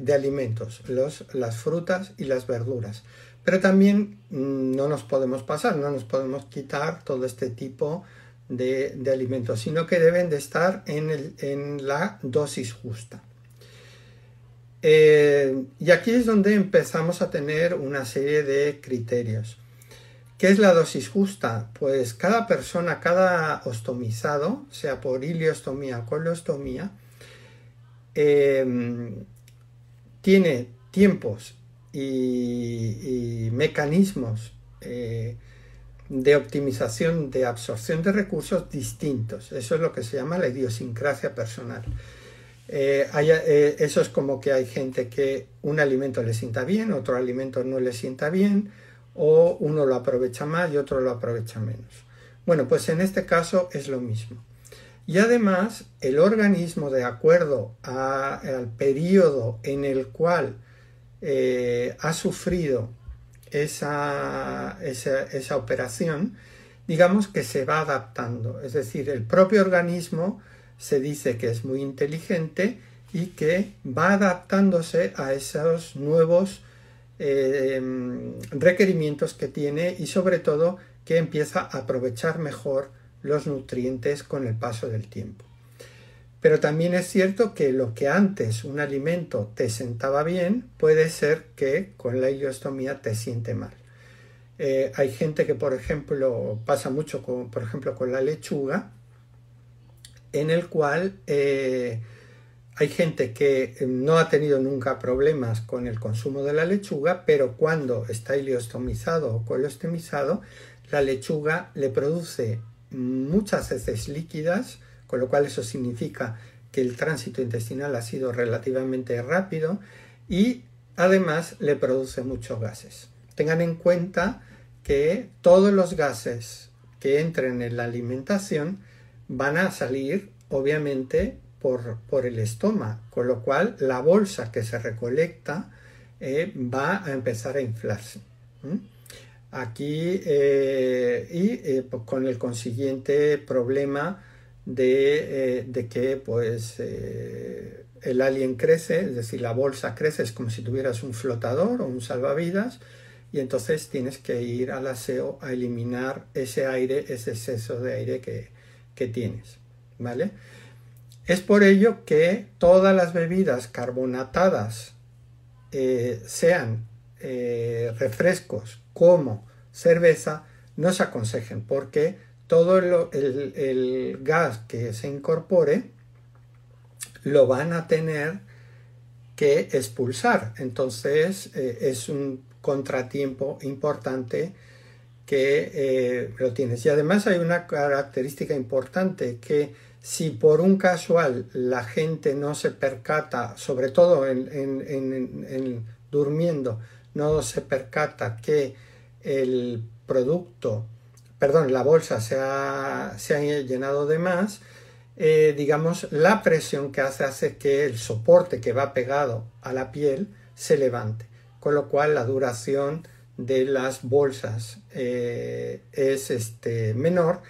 de, 0.00 0.14
alimentos, 0.14 0.82
las 0.88 1.56
frutas 1.56 2.12
y 2.16 2.24
las 2.24 2.46
verduras. 2.46 3.04
Pero 3.44 3.60
también 3.60 4.18
mm, 4.30 4.72
no 4.74 4.88
nos 4.88 5.04
podemos 5.04 5.42
pasar, 5.42 5.76
no 5.76 5.90
nos 5.90 6.04
podemos 6.04 6.46
quitar 6.46 7.04
todo 7.04 7.24
este 7.24 7.50
tipo 7.50 8.04
de, 8.48 8.98
alimentos, 9.12 9.60
sino 9.60 9.86
que 9.86 10.00
deben 10.00 10.28
de 10.30 10.36
estar 10.36 10.82
en 10.86 11.86
la 11.86 12.18
dosis 12.22 12.72
justa. 12.72 13.22
Eh, 14.88 15.64
y 15.80 15.90
aquí 15.90 16.12
es 16.12 16.26
donde 16.26 16.54
empezamos 16.54 17.20
a 17.20 17.28
tener 17.28 17.74
una 17.74 18.04
serie 18.04 18.44
de 18.44 18.80
criterios. 18.80 19.58
¿Qué 20.38 20.48
es 20.48 20.58
la 20.58 20.74
dosis 20.74 21.08
justa? 21.08 21.70
Pues 21.78 22.12
cada 22.12 22.46
persona, 22.46 23.00
cada 23.00 23.62
ostomizado, 23.64 24.66
sea 24.70 25.00
por 25.00 25.24
iliostomía 25.24 26.00
o 26.00 26.06
coloostomía, 26.06 26.90
em, 28.14 29.24
tiene 30.20 30.68
tiempos 30.90 31.54
y, 31.92 33.48
mecanismos 33.52 34.52
eh, 34.82 35.36
de 36.10 36.36
optimización 36.36 37.30
de 37.30 37.46
absorción 37.46 38.02
de 38.02 38.12
recursos 38.12 38.70
distintos. 38.70 39.52
Eso 39.52 39.76
es 39.76 39.80
lo 39.80 39.92
que 39.92 40.02
se 40.02 40.18
llama 40.18 40.36
la 40.36 40.48
idiosincrasia 40.48 41.34
personal. 41.34 41.82
Eh, 42.68 43.08
eh, 43.14 43.76
eso 43.78 44.00
es 44.00 44.08
como 44.10 44.40
que 44.40 44.52
hay 44.52 44.66
gente 44.66 45.08
que 45.08 45.46
un 45.62 45.80
alimento 45.80 46.22
le 46.22 46.34
sienta 46.34 46.64
bien, 46.64 46.92
otro 46.92 47.16
alimento 47.16 47.64
no 47.64 47.80
le 47.80 47.92
sienta 47.92 48.28
bien, 48.28 48.72
o 49.16 49.56
uno 49.60 49.86
lo 49.86 49.94
aprovecha 49.94 50.46
más 50.46 50.72
y 50.72 50.76
otro 50.76 51.00
lo 51.00 51.10
aprovecha 51.10 51.60
menos. 51.60 52.04
Bueno, 52.44 52.68
pues 52.68 52.88
en 52.88 53.00
este 53.00 53.26
caso 53.26 53.68
es 53.72 53.88
lo 53.88 54.00
mismo. 54.00 54.42
y 55.08 55.18
además 55.18 55.84
el 56.00 56.18
organismo 56.18 56.90
de 56.90 57.04
acuerdo 57.04 57.76
al 57.82 58.68
periodo 58.76 59.60
en 59.62 59.84
el 59.84 60.08
cual 60.08 60.56
eh, 61.22 61.96
ha 62.00 62.12
sufrido 62.12 62.90
esa, 63.50 64.78
esa, 64.82 65.56
operación, 65.56 66.36
digamos 66.86 67.28
que 67.28 67.42
se 67.42 67.64
va 67.64 67.80
adaptando. 67.80 68.60
Es 68.60 68.72
decir, 68.72 69.08
el 69.08 69.22
propio 69.22 69.62
organismo 69.62 70.40
se 70.78 71.00
dice 71.00 71.38
que 71.38 71.50
es 71.50 71.64
muy 71.64 71.80
inteligente 71.80 72.80
y 73.12 73.28
que 73.28 73.72
va 73.86 74.12
adaptándose 74.12 75.12
a 75.16 75.32
esos 75.32 75.96
nuevos 75.96 76.60
eh, 77.18 77.80
requerimientos 78.50 79.34
que 79.34 79.48
tiene 79.48 79.96
y 79.98 80.06
sobre 80.06 80.38
todo 80.38 80.78
que 81.04 81.16
empieza 81.16 81.60
a 81.60 81.78
aprovechar 81.78 82.38
mejor 82.38 82.90
los 83.22 83.46
nutrientes 83.46 84.22
con 84.22 84.46
el 84.46 84.54
paso 84.54 84.88
del 84.88 85.08
tiempo. 85.08 85.44
Pero 86.40 86.60
también 86.60 86.94
es 86.94 87.08
cierto 87.08 87.54
que 87.54 87.72
lo 87.72 87.94
que 87.94 88.08
antes 88.08 88.64
un 88.64 88.78
alimento 88.78 89.50
te 89.54 89.68
sentaba 89.70 90.22
bien, 90.22 90.64
puede 90.76 91.10
ser 91.10 91.46
que 91.56 91.92
con 91.96 92.20
la 92.20 92.30
ileostomía 92.30 93.00
te 93.00 93.14
siente 93.14 93.54
mal. 93.54 93.72
Eh, 94.58 94.92
hay 94.94 95.10
gente 95.10 95.46
que, 95.46 95.54
por 95.54 95.74
ejemplo, 95.74 96.58
pasa 96.64 96.90
mucho, 96.90 97.22
con, 97.22 97.50
por 97.50 97.62
ejemplo, 97.62 97.94
con 97.94 98.12
la 98.12 98.20
lechuga, 98.20 98.92
en 100.32 100.50
el 100.50 100.68
cual 100.68 101.18
eh, 101.26 102.00
hay 102.78 102.88
gente 102.88 103.32
que 103.32 103.74
no 103.88 104.18
ha 104.18 104.28
tenido 104.28 104.60
nunca 104.60 104.98
problemas 104.98 105.62
con 105.62 105.86
el 105.86 105.98
consumo 105.98 106.42
de 106.42 106.52
la 106.52 106.66
lechuga, 106.66 107.24
pero 107.24 107.56
cuando 107.56 108.04
está 108.06 108.36
ileostomizado 108.36 109.34
o 109.34 109.44
colostomizado, 109.46 110.42
la 110.90 111.00
lechuga 111.00 111.70
le 111.74 111.88
produce 111.88 112.60
muchas 112.90 113.72
heces 113.72 114.08
líquidas, 114.08 114.78
con 115.06 115.20
lo 115.20 115.28
cual 115.28 115.46
eso 115.46 115.62
significa 115.62 116.38
que 116.70 116.82
el 116.82 116.96
tránsito 116.96 117.40
intestinal 117.40 117.96
ha 117.96 118.02
sido 118.02 118.30
relativamente 118.30 119.22
rápido 119.22 119.80
y 120.28 120.64
además 120.96 121.56
le 121.60 121.76
produce 121.76 122.22
muchos 122.22 122.60
gases. 122.60 123.08
Tengan 123.34 123.62
en 123.62 123.76
cuenta 123.76 124.42
que 124.82 125.30
todos 125.40 125.72
los 125.72 125.94
gases 125.94 126.68
que 127.00 127.20
entren 127.20 127.62
en 127.62 127.78
la 127.78 127.84
alimentación 127.84 128.80
van 129.28 129.56
a 129.56 129.70
salir 129.70 130.30
obviamente 130.50 131.38
por, 132.08 132.26
el 132.26 132.38
estómago, 132.38 133.00
con 133.10 133.26
lo 133.26 133.42
cual 133.42 133.76
la 133.80 134.00
bolsa 134.00 134.52
que 134.52 134.62
se 134.62 134.78
recolecta 134.78 135.70
eh, 136.20 136.52
va 136.56 137.04
a 137.04 137.12
empezar 137.12 137.56
a 137.56 137.60
inflarse. 137.60 138.20
Aquí 139.50 140.20
eh, 140.24 141.28
y 141.30 141.50
eh, 141.68 141.84
pues, 141.88 142.02
con 142.04 142.26
el 142.26 142.38
consiguiente 142.38 143.38
problema 143.38 144.22
de, 144.64 145.88
que 145.90 146.16
pues 146.16 146.78
el 146.78 148.22
alien 148.22 148.54
crece, 148.54 149.00
es 149.00 149.16
decir, 149.16 149.40
la 149.40 149.52
bolsa 149.52 149.94
crece, 149.94 150.22
es 150.22 150.32
como 150.32 150.50
si 150.50 150.62
tuvieras 150.62 151.02
un 151.02 151.14
flotador 151.14 151.82
o 151.82 151.86
un 151.86 152.00
salvavidas 152.00 152.78
y 153.32 153.40
entonces 153.40 153.88
tienes 153.88 154.18
que 154.18 154.42
ir 154.42 154.70
al 154.70 154.86
aseo 154.86 155.38
a 155.42 155.52
eliminar 155.52 156.26
ese 156.34 156.66
aire, 156.66 157.06
ese 157.08 157.32
exceso 157.32 157.80
de 157.80 157.94
aire 157.94 158.20
que, 158.20 158.48
que 158.94 159.08
tienes, 159.08 159.58
¿vale? 159.98 160.30
Es 161.26 161.40
por 161.40 161.64
ello 161.64 162.04
que 162.04 162.46
todas 162.58 162.94
las 162.94 163.12
bebidas 163.12 163.66
carbonatadas, 163.68 164.92
sean 166.26 166.86
refrescos 167.98 168.80
como 168.94 169.46
cerveza, 169.72 170.44
no 170.76 170.92
se 170.92 171.02
aconsejen 171.02 171.62
porque 171.62 172.16
todo 172.46 172.78
el, 172.78 174.18
gas 174.22 174.60
que 174.68 174.92
se 174.92 175.08
incorpore 175.08 175.90
lo 177.24 177.46
van 177.46 177.72
a 177.72 177.88
tener 177.88 178.40
que 179.34 179.68
expulsar. 179.72 180.54
Entonces 180.58 181.50
eh, 181.54 181.78
es 181.82 182.08
un 182.08 182.44
contratiempo 182.60 183.58
importante 183.62 184.54
que 185.26 185.70
eh, 185.74 186.34
lo 186.38 186.52
tienes. 186.54 186.86
Y 186.86 186.88
además 186.88 187.26
hay 187.26 187.38
una 187.38 187.66
característica 187.66 188.54
importante 188.54 189.38
que 189.38 189.74
si 190.06 190.30
por 190.30 190.60
un 190.60 190.78
casual 190.78 191.46
la 191.52 191.82
gente 191.82 192.36
no 192.36 192.54
se 192.54 192.70
percata, 192.70 193.56
sobre 193.56 193.88
todo 193.90 194.24
en 194.28 195.84
durmiendo, 196.12 196.78
no 197.14 197.42
se 197.42 197.60
percata 197.60 198.36
que 198.36 198.76
el 199.22 199.82
producto, 200.06 200.86
perdón, 201.40 201.72
la 201.72 201.82
bolsa 201.82 202.20
se 202.20 202.38
ha, 202.38 203.16
llenado 203.66 204.06
de 204.06 204.20
más, 204.20 204.60
eh, 205.16 205.54
digamos, 205.56 206.06
la 206.12 206.44
presión 206.44 206.92
que 206.92 207.00
hace 207.00 207.24
hace 207.24 207.56
que 207.56 207.84
el 207.84 207.98
soporte 207.98 208.60
que 208.60 208.72
va 208.72 208.94
pegado 208.94 209.42
a 209.60 209.72
la 209.72 209.90
piel 209.90 210.28
se 210.54 210.76
levante, 210.76 211.26
con 211.58 211.74
lo 211.74 211.88
cual 211.88 212.14
la 212.14 212.22
duración 212.22 213.08
de 213.38 213.64
las 213.64 214.04
bolsas 214.04 214.78
eh, 214.92 215.82
es 215.90 216.30
este, 216.30 216.94
menor 216.94 217.40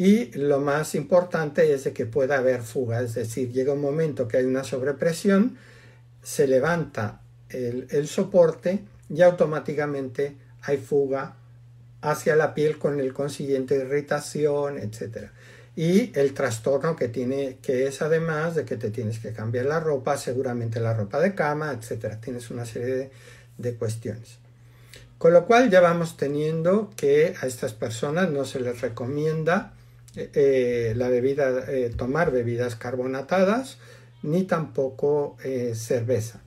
y 0.00 0.30
lo 0.32 0.60
más 0.60 0.94
importante 0.94 1.74
es 1.74 1.84
de 1.84 1.92
que 1.92 2.06
pueda 2.06 2.38
haber 2.38 2.62
fuga, 2.62 3.02
es 3.02 3.12
decir, 3.12 3.52
llega 3.52 3.74
un 3.74 3.82
momento 3.82 4.26
que 4.26 4.38
hay 4.38 4.46
una 4.46 4.64
sobrepresión, 4.64 5.58
se 6.22 6.46
levanta 6.46 7.20
el, 7.50 8.08
soporte 8.08 8.82
y 9.10 9.20
automáticamente 9.20 10.38
hay 10.62 10.78
fuga 10.78 11.36
hacia 12.00 12.34
la 12.34 12.54
piel 12.54 12.78
con 12.78 12.98
el 12.98 13.12
consiguiente 13.12 13.74
irritación, 13.74 14.78
etc. 14.78 15.32
Y 15.76 16.18
el 16.18 16.32
trastorno 16.32 16.96
que 16.96 17.08
tiene, 17.08 17.58
que 17.60 17.86
es 17.86 18.00
además 18.00 18.54
de 18.54 18.64
que 18.64 18.78
te 18.78 18.88
tienes 18.88 19.18
que 19.18 19.34
cambiar 19.34 19.66
la 19.66 19.80
ropa, 19.80 20.16
seguramente 20.16 20.80
la 20.80 20.94
ropa 20.94 21.20
de 21.20 21.34
cama, 21.34 21.72
etc. 21.72 22.16
Tienes 22.18 22.50
una 22.50 22.64
serie 22.64 23.10
de, 23.58 23.74
cuestiones. 23.74 24.38
Con 25.18 25.34
lo 25.34 25.44
cual 25.44 25.68
ya 25.68 25.82
vamos 25.82 26.16
teniendo 26.16 26.88
que 26.96 27.34
a 27.38 27.46
estas 27.46 27.74
personas 27.74 28.30
no 28.30 28.46
se 28.46 28.60
les 28.60 28.80
recomienda 28.80 29.74
eh, 30.16 30.30
eh, 30.34 30.94
la 30.96 31.08
bebida, 31.08 31.64
eh, 31.68 31.90
tomar 31.96 32.32
bebidas 32.32 32.76
carbonatadas 32.76 33.78
ni 34.22 34.44
tampoco 34.44 35.36
cerveza. 35.72 36.42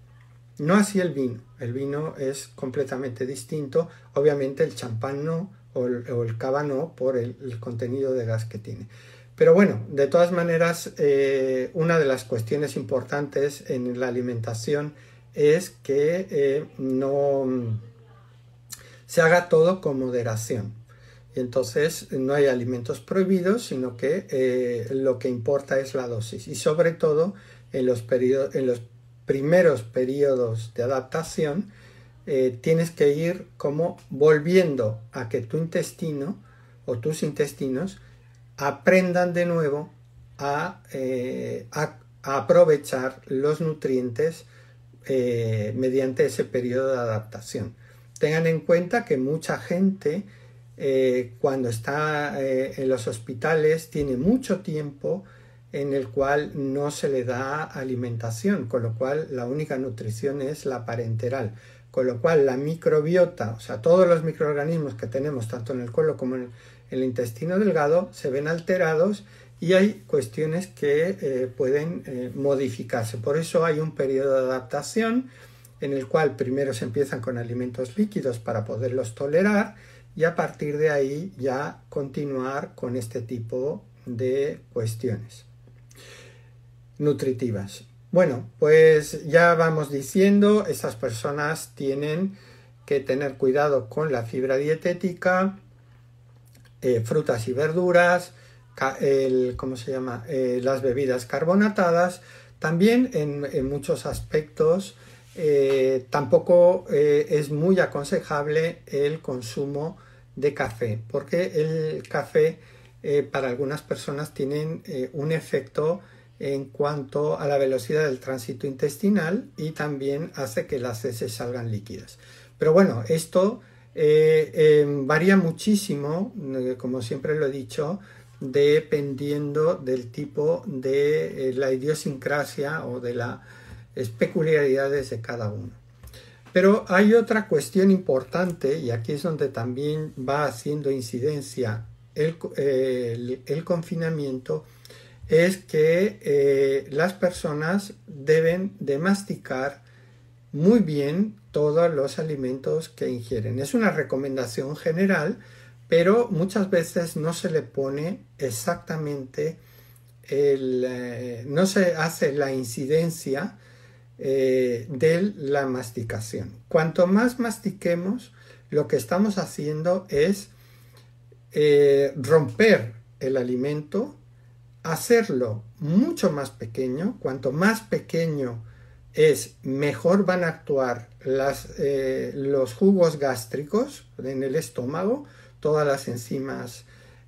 No 0.60 0.76
así 0.76 1.00
el 1.00 1.12
vino. 1.12 1.42
El 1.60 1.74
vino 1.74 2.16
es 2.18 2.48
completamente 2.50 3.26
distinto. 3.26 3.90
Obviamente 4.14 4.64
el 4.64 4.76
champán 4.76 5.26
no, 5.26 5.52
o 5.74 5.88
el, 5.88 6.38
cava 6.38 6.64
no, 6.64 6.94
por 6.96 7.18
el, 7.18 7.60
contenido 7.60 8.14
de 8.14 8.26
gas 8.26 8.46
que 8.46 8.60
tiene. 8.60 8.88
Pero 9.36 9.54
bueno, 9.54 9.84
de 9.90 10.08
todas 10.08 10.32
maneras, 10.32 10.94
eh, 10.98 11.72
una 11.74 11.98
de 11.98 12.06
las 12.06 12.24
cuestiones 12.24 12.76
importantes 12.76 13.70
en 13.70 14.00
la 14.00 14.08
alimentación 14.08 14.94
es 15.34 15.72
que 15.72 16.28
eh, 16.30 16.66
no 16.78 17.80
se 19.08 19.22
haga 19.22 19.50
todo 19.50 19.82
con 19.82 19.98
moderación. 19.98 20.74
Y 21.36 21.40
entonces 21.40 22.12
no 22.12 22.34
hay 22.34 22.46
alimentos 22.46 23.00
prohibidos, 23.00 23.66
sino 23.66 23.98
que 23.98 24.28
eh, 24.30 24.88
lo 24.92 25.18
que 25.18 25.30
importa 25.30 25.80
es 25.80 25.96
la 25.96 26.08
dosis. 26.08 26.48
Y 26.48 26.56
sobre 26.56 26.92
todo 26.92 27.34
en 27.72 27.86
los, 27.86 28.02
periodos, 28.04 28.54
en 28.56 28.68
los 28.68 28.82
primeros 29.26 29.82
periodos 29.82 30.74
de 30.76 30.84
adaptación, 30.84 31.72
eh, 32.28 32.58
tienes 32.62 32.92
que 32.92 33.14
ir 33.14 33.48
como 33.58 33.98
volviendo 34.10 35.02
a 35.12 35.28
que 35.28 35.42
tu 35.42 35.58
intestino 35.58 36.38
o 36.86 37.00
tus 37.00 37.24
intestinos 37.24 37.98
aprendan 38.58 39.34
de 39.34 39.46
nuevo 39.46 39.92
eh, 40.94 41.68
a, 41.72 41.98
aprovechar 42.22 43.22
los 43.26 43.60
nutrientes 43.60 44.46
mediante 45.06 46.26
ese 46.26 46.46
periodo 46.46 46.94
de 46.94 46.98
adaptación. 46.98 47.76
Tengan 48.18 48.48
en 48.48 48.62
cuenta 48.62 49.04
que 49.04 49.18
mucha 49.18 49.58
gente 49.58 50.24
cuando 51.40 51.70
está 51.70 52.42
en 52.42 52.90
los 52.90 53.08
hospitales 53.08 53.90
tiene 53.90 54.18
mucho 54.18 54.62
tiempo 54.62 55.24
en 55.74 55.94
el 55.94 56.08
cual 56.08 56.52
no 56.54 56.92
se 56.92 57.10
le 57.10 57.24
da 57.24 57.64
alimentación, 57.64 58.68
con 58.68 58.84
lo 58.84 58.94
cual 58.94 59.28
la 59.32 59.46
única 59.46 59.78
nutrición 59.78 60.42
es 60.42 60.66
la 60.66 60.86
parenteral, 60.86 61.56
con 61.90 62.06
lo 62.06 62.22
cual 62.22 62.46
la 62.46 62.58
microbiota, 62.58 63.56
o 63.58 63.60
sea, 63.60 63.82
todos 63.82 64.08
los 64.08 64.24
microorganismos 64.24 64.94
que 64.94 65.08
tenemos 65.08 65.48
tanto 65.48 65.74
en 65.74 65.82
el 65.82 65.92
colon 65.92 66.16
como 66.16 66.36
en 66.36 66.52
el 66.92 67.04
intestino 67.04 67.58
delgado 67.58 68.10
se 68.14 68.30
ven 68.30 68.48
alterados 68.48 69.26
y 69.60 69.74
hay 69.74 70.04
cuestiones 70.06 70.68
que 70.68 71.18
eh, 71.20 71.48
pueden 71.56 72.04
eh, 72.06 72.32
modificarse. 72.36 73.18
Por 73.18 73.38
eso 73.38 73.66
hay 73.66 73.80
un 73.80 73.96
periodo 73.96 74.34
de 74.34 74.52
adaptación 74.52 75.30
en 75.82 75.94
el 75.94 76.08
cual 76.08 76.36
primero 76.36 76.74
se 76.74 76.86
empiezan 76.86 77.20
con 77.20 77.40
alimentos 77.40 77.98
líquidos 77.98 78.38
para 78.38 78.64
poderlos 78.64 79.16
tolerar 79.16 79.76
y 80.16 80.26
a 80.26 80.36
partir 80.36 80.78
de 80.78 80.90
ahí 80.90 81.34
ya 81.38 81.84
continuar 81.90 82.74
con 82.76 82.96
este 82.96 83.22
tipo 83.22 83.84
de 84.06 84.60
cuestiones 84.74 85.46
nutritivas. 86.98 87.86
Bueno, 88.12 88.48
pues 88.60 89.26
ya 89.26 89.56
vamos 89.56 89.92
diciendo, 89.92 90.68
esas 90.68 90.96
personas 90.96 91.72
tienen 91.76 92.38
que 92.86 93.00
tener 93.00 93.38
cuidado 93.38 93.90
con 93.90 94.12
la 94.12 94.24
fibra 94.24 94.58
dietética, 94.58 95.58
eh, 96.82 97.02
frutas 97.02 97.48
y 97.48 97.54
verduras, 97.54 98.34
¿cómo 99.56 99.78
se 99.78 99.92
llama? 99.92 100.26
Eh, 100.28 100.60
las 100.62 100.82
bebidas 100.82 101.26
carbonatadas. 101.26 102.22
También 102.60 103.10
en, 103.14 103.68
muchos 103.68 104.06
aspectos 104.06 104.96
eh, 105.36 106.06
tampoco 106.10 106.86
eh, 106.92 107.26
es 107.30 107.50
muy 107.50 107.80
aconsejable 107.80 108.82
el 108.88 109.20
consumo 109.22 109.98
de 110.36 110.54
café, 110.54 111.00
porque 111.10 111.52
el 111.56 112.08
café 112.08 112.60
para 113.34 113.50
algunas 113.50 113.82
personas 113.82 114.34
tiene 114.34 114.82
un 115.12 115.34
efecto 115.34 116.00
en 116.40 116.64
cuanto 116.64 117.38
a 117.38 117.46
la 117.48 117.58
velocidad 117.58 118.06
del 118.06 118.22
tránsito 118.22 118.66
intestinal 118.66 119.50
y 119.58 119.72
también 119.72 120.32
hace 120.36 120.68
que 120.68 120.80
las 120.80 121.04
heces 121.04 121.34
salgan 121.34 121.70
líquidas. 121.70 122.18
Pero 122.58 122.72
bueno, 122.72 123.04
esto 123.10 123.60
varía 123.94 125.36
muchísimo, 125.36 126.34
como 126.78 127.02
siempre 127.02 127.36
lo 127.38 127.48
he 127.48 127.52
dicho, 127.52 128.00
dependiendo 128.44 129.76
del 129.76 130.12
tipo 130.12 130.64
de 130.66 131.50
eh, 131.50 131.54
la 131.54 131.72
idiosincrasia 131.72 132.86
o 132.86 133.00
de 133.00 133.16
las 133.96 134.10
peculiaridades 134.10 135.10
de 135.10 135.22
cada 135.22 135.50
uno. 135.50 135.72
Pero 136.54 136.86
hay 136.88 137.16
otra 137.16 137.48
cuestión 137.48 137.90
importante, 137.90 138.78
y 138.78 138.92
aquí 138.92 139.14
es 139.14 139.24
donde 139.24 139.50
también 139.50 140.14
va 140.18 140.46
haciendo 140.46 140.92
incidencia 140.92 141.86
el, 142.16 143.64
confinamiento, 143.64 144.64
es 145.28 145.58
que 145.58 146.20
eh, 146.22 146.88
las 146.92 147.14
personas 147.14 147.94
deben 148.06 148.76
de 148.80 149.00
masticar 149.00 149.82
muy 150.52 150.80
bien 150.80 151.36
todos 151.52 151.92
los 151.92 152.20
alimentos 152.20 152.90
que 152.90 153.10
ingieren. 153.10 153.60
Es 153.60 153.74
una 153.74 153.90
recomendación 153.90 154.76
general, 154.76 155.40
pero 155.88 156.28
muchas 156.30 156.70
veces 156.70 157.16
no 157.16 157.34
se 157.34 157.50
le 157.50 157.64
pone 157.64 158.20
exactamente 158.38 159.58
el, 160.24 160.86
eh, 160.88 161.44
no 161.48 161.66
se 161.66 161.96
hace 161.96 162.32
la 162.32 162.54
incidencia 162.54 163.58
eh, 164.20 164.88
de 164.90 165.34
la 165.36 165.66
masticación. 165.66 166.52
Cuanto 166.68 167.08
más 167.08 167.40
mastiquemos, 167.40 168.32
lo 168.70 168.88
que 168.88 168.96
estamos 168.96 169.38
haciendo 169.38 170.06
es 170.10 170.50
eh, 171.52 172.14
romper 172.16 172.94
el 173.20 173.38
alimento, 173.38 174.16
hacerlo 174.84 175.64
mucho 175.80 176.32
más 176.32 176.52
pequeño. 176.52 177.18
Cuanto 177.20 177.52
más 177.52 177.82
pequeño 177.82 178.64
es, 179.14 179.56
mejor 179.64 180.26
van 180.26 180.44
a 180.44 180.48
actuar 180.48 181.10
los 181.24 182.74
jugos 182.74 183.20
gástricos 183.20 184.08
en 184.24 184.44
el 184.44 184.56
estómago, 184.56 185.26
todas 185.60 185.86
las 185.88 186.08
enzimas, 186.08 186.86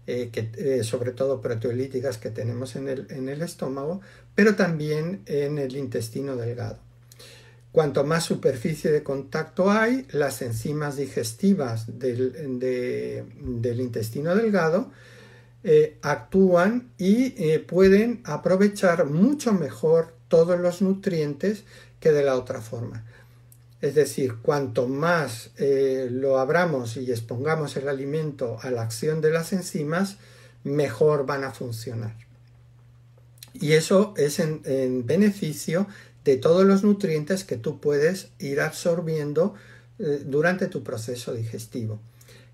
eh, 0.07 0.29
eh, 0.35 0.83
sobre 0.83 1.11
todo 1.11 1.41
proteolíticas 1.41 2.17
que 2.17 2.29
tenemos 2.29 2.75
en 2.75 2.87
el 2.87 3.41
estómago, 3.41 4.01
pero 4.35 4.55
también 4.55 5.23
en 5.25 5.57
el 5.57 5.75
intestino 5.75 6.35
delgado. 6.35 6.77
Cuanto 7.71 8.03
más 8.03 8.23
superficie 8.23 8.91
de 8.91 9.03
contacto 9.03 9.71
hay, 9.71 10.05
las 10.11 10.41
enzimas 10.41 10.95
digestivas 10.95 11.99
del, 11.99 13.25
intestino 13.79 14.35
delgado 14.35 14.91
eh, 15.63 15.97
actúan 16.01 16.91
y 16.97 17.57
pueden 17.59 18.21
aprovechar 18.23 19.05
mucho 19.05 19.51
mejor 19.51 20.13
todos 20.27 20.59
los 20.59 20.81
nutrientes 20.81 21.63
que 21.99 22.11
de 22.11 22.23
la 22.23 22.35
otra 22.35 22.61
forma. 22.61 23.03
Es 23.81 23.93
decir, 23.93 24.37
cuanto 24.41 24.87
más 24.87 25.51
eh, 25.57 26.07
lo 26.09 26.39
abramos 26.39 26.97
y 26.97 27.11
expongamos 27.11 27.75
el 27.77 27.87
alimento 27.87 28.57
a 28.61 28.71
la 28.71 28.81
acción 28.81 29.21
de 29.21 29.31
las 29.31 29.53
enzimas, 29.53 30.17
mejor 30.63 31.25
van 31.25 31.43
a 31.43 31.51
funcionar. 31.51 32.24
Y 33.59 33.73
eso 33.73 34.13
es 34.17 34.39
en, 34.39 35.05
beneficio 35.05 35.87
de 36.23 36.37
todos 36.37 36.65
los 36.65 36.83
nutrientes 36.83 37.43
que 37.43 37.55
tú 37.55 37.79
puedes 37.79 38.29
ir 38.39 38.59
absorbiendo 38.59 39.53
eh, 39.99 40.23
durante 40.25 40.67
tu 40.67 40.83
proceso 40.83 41.33
digestivo. 41.33 41.99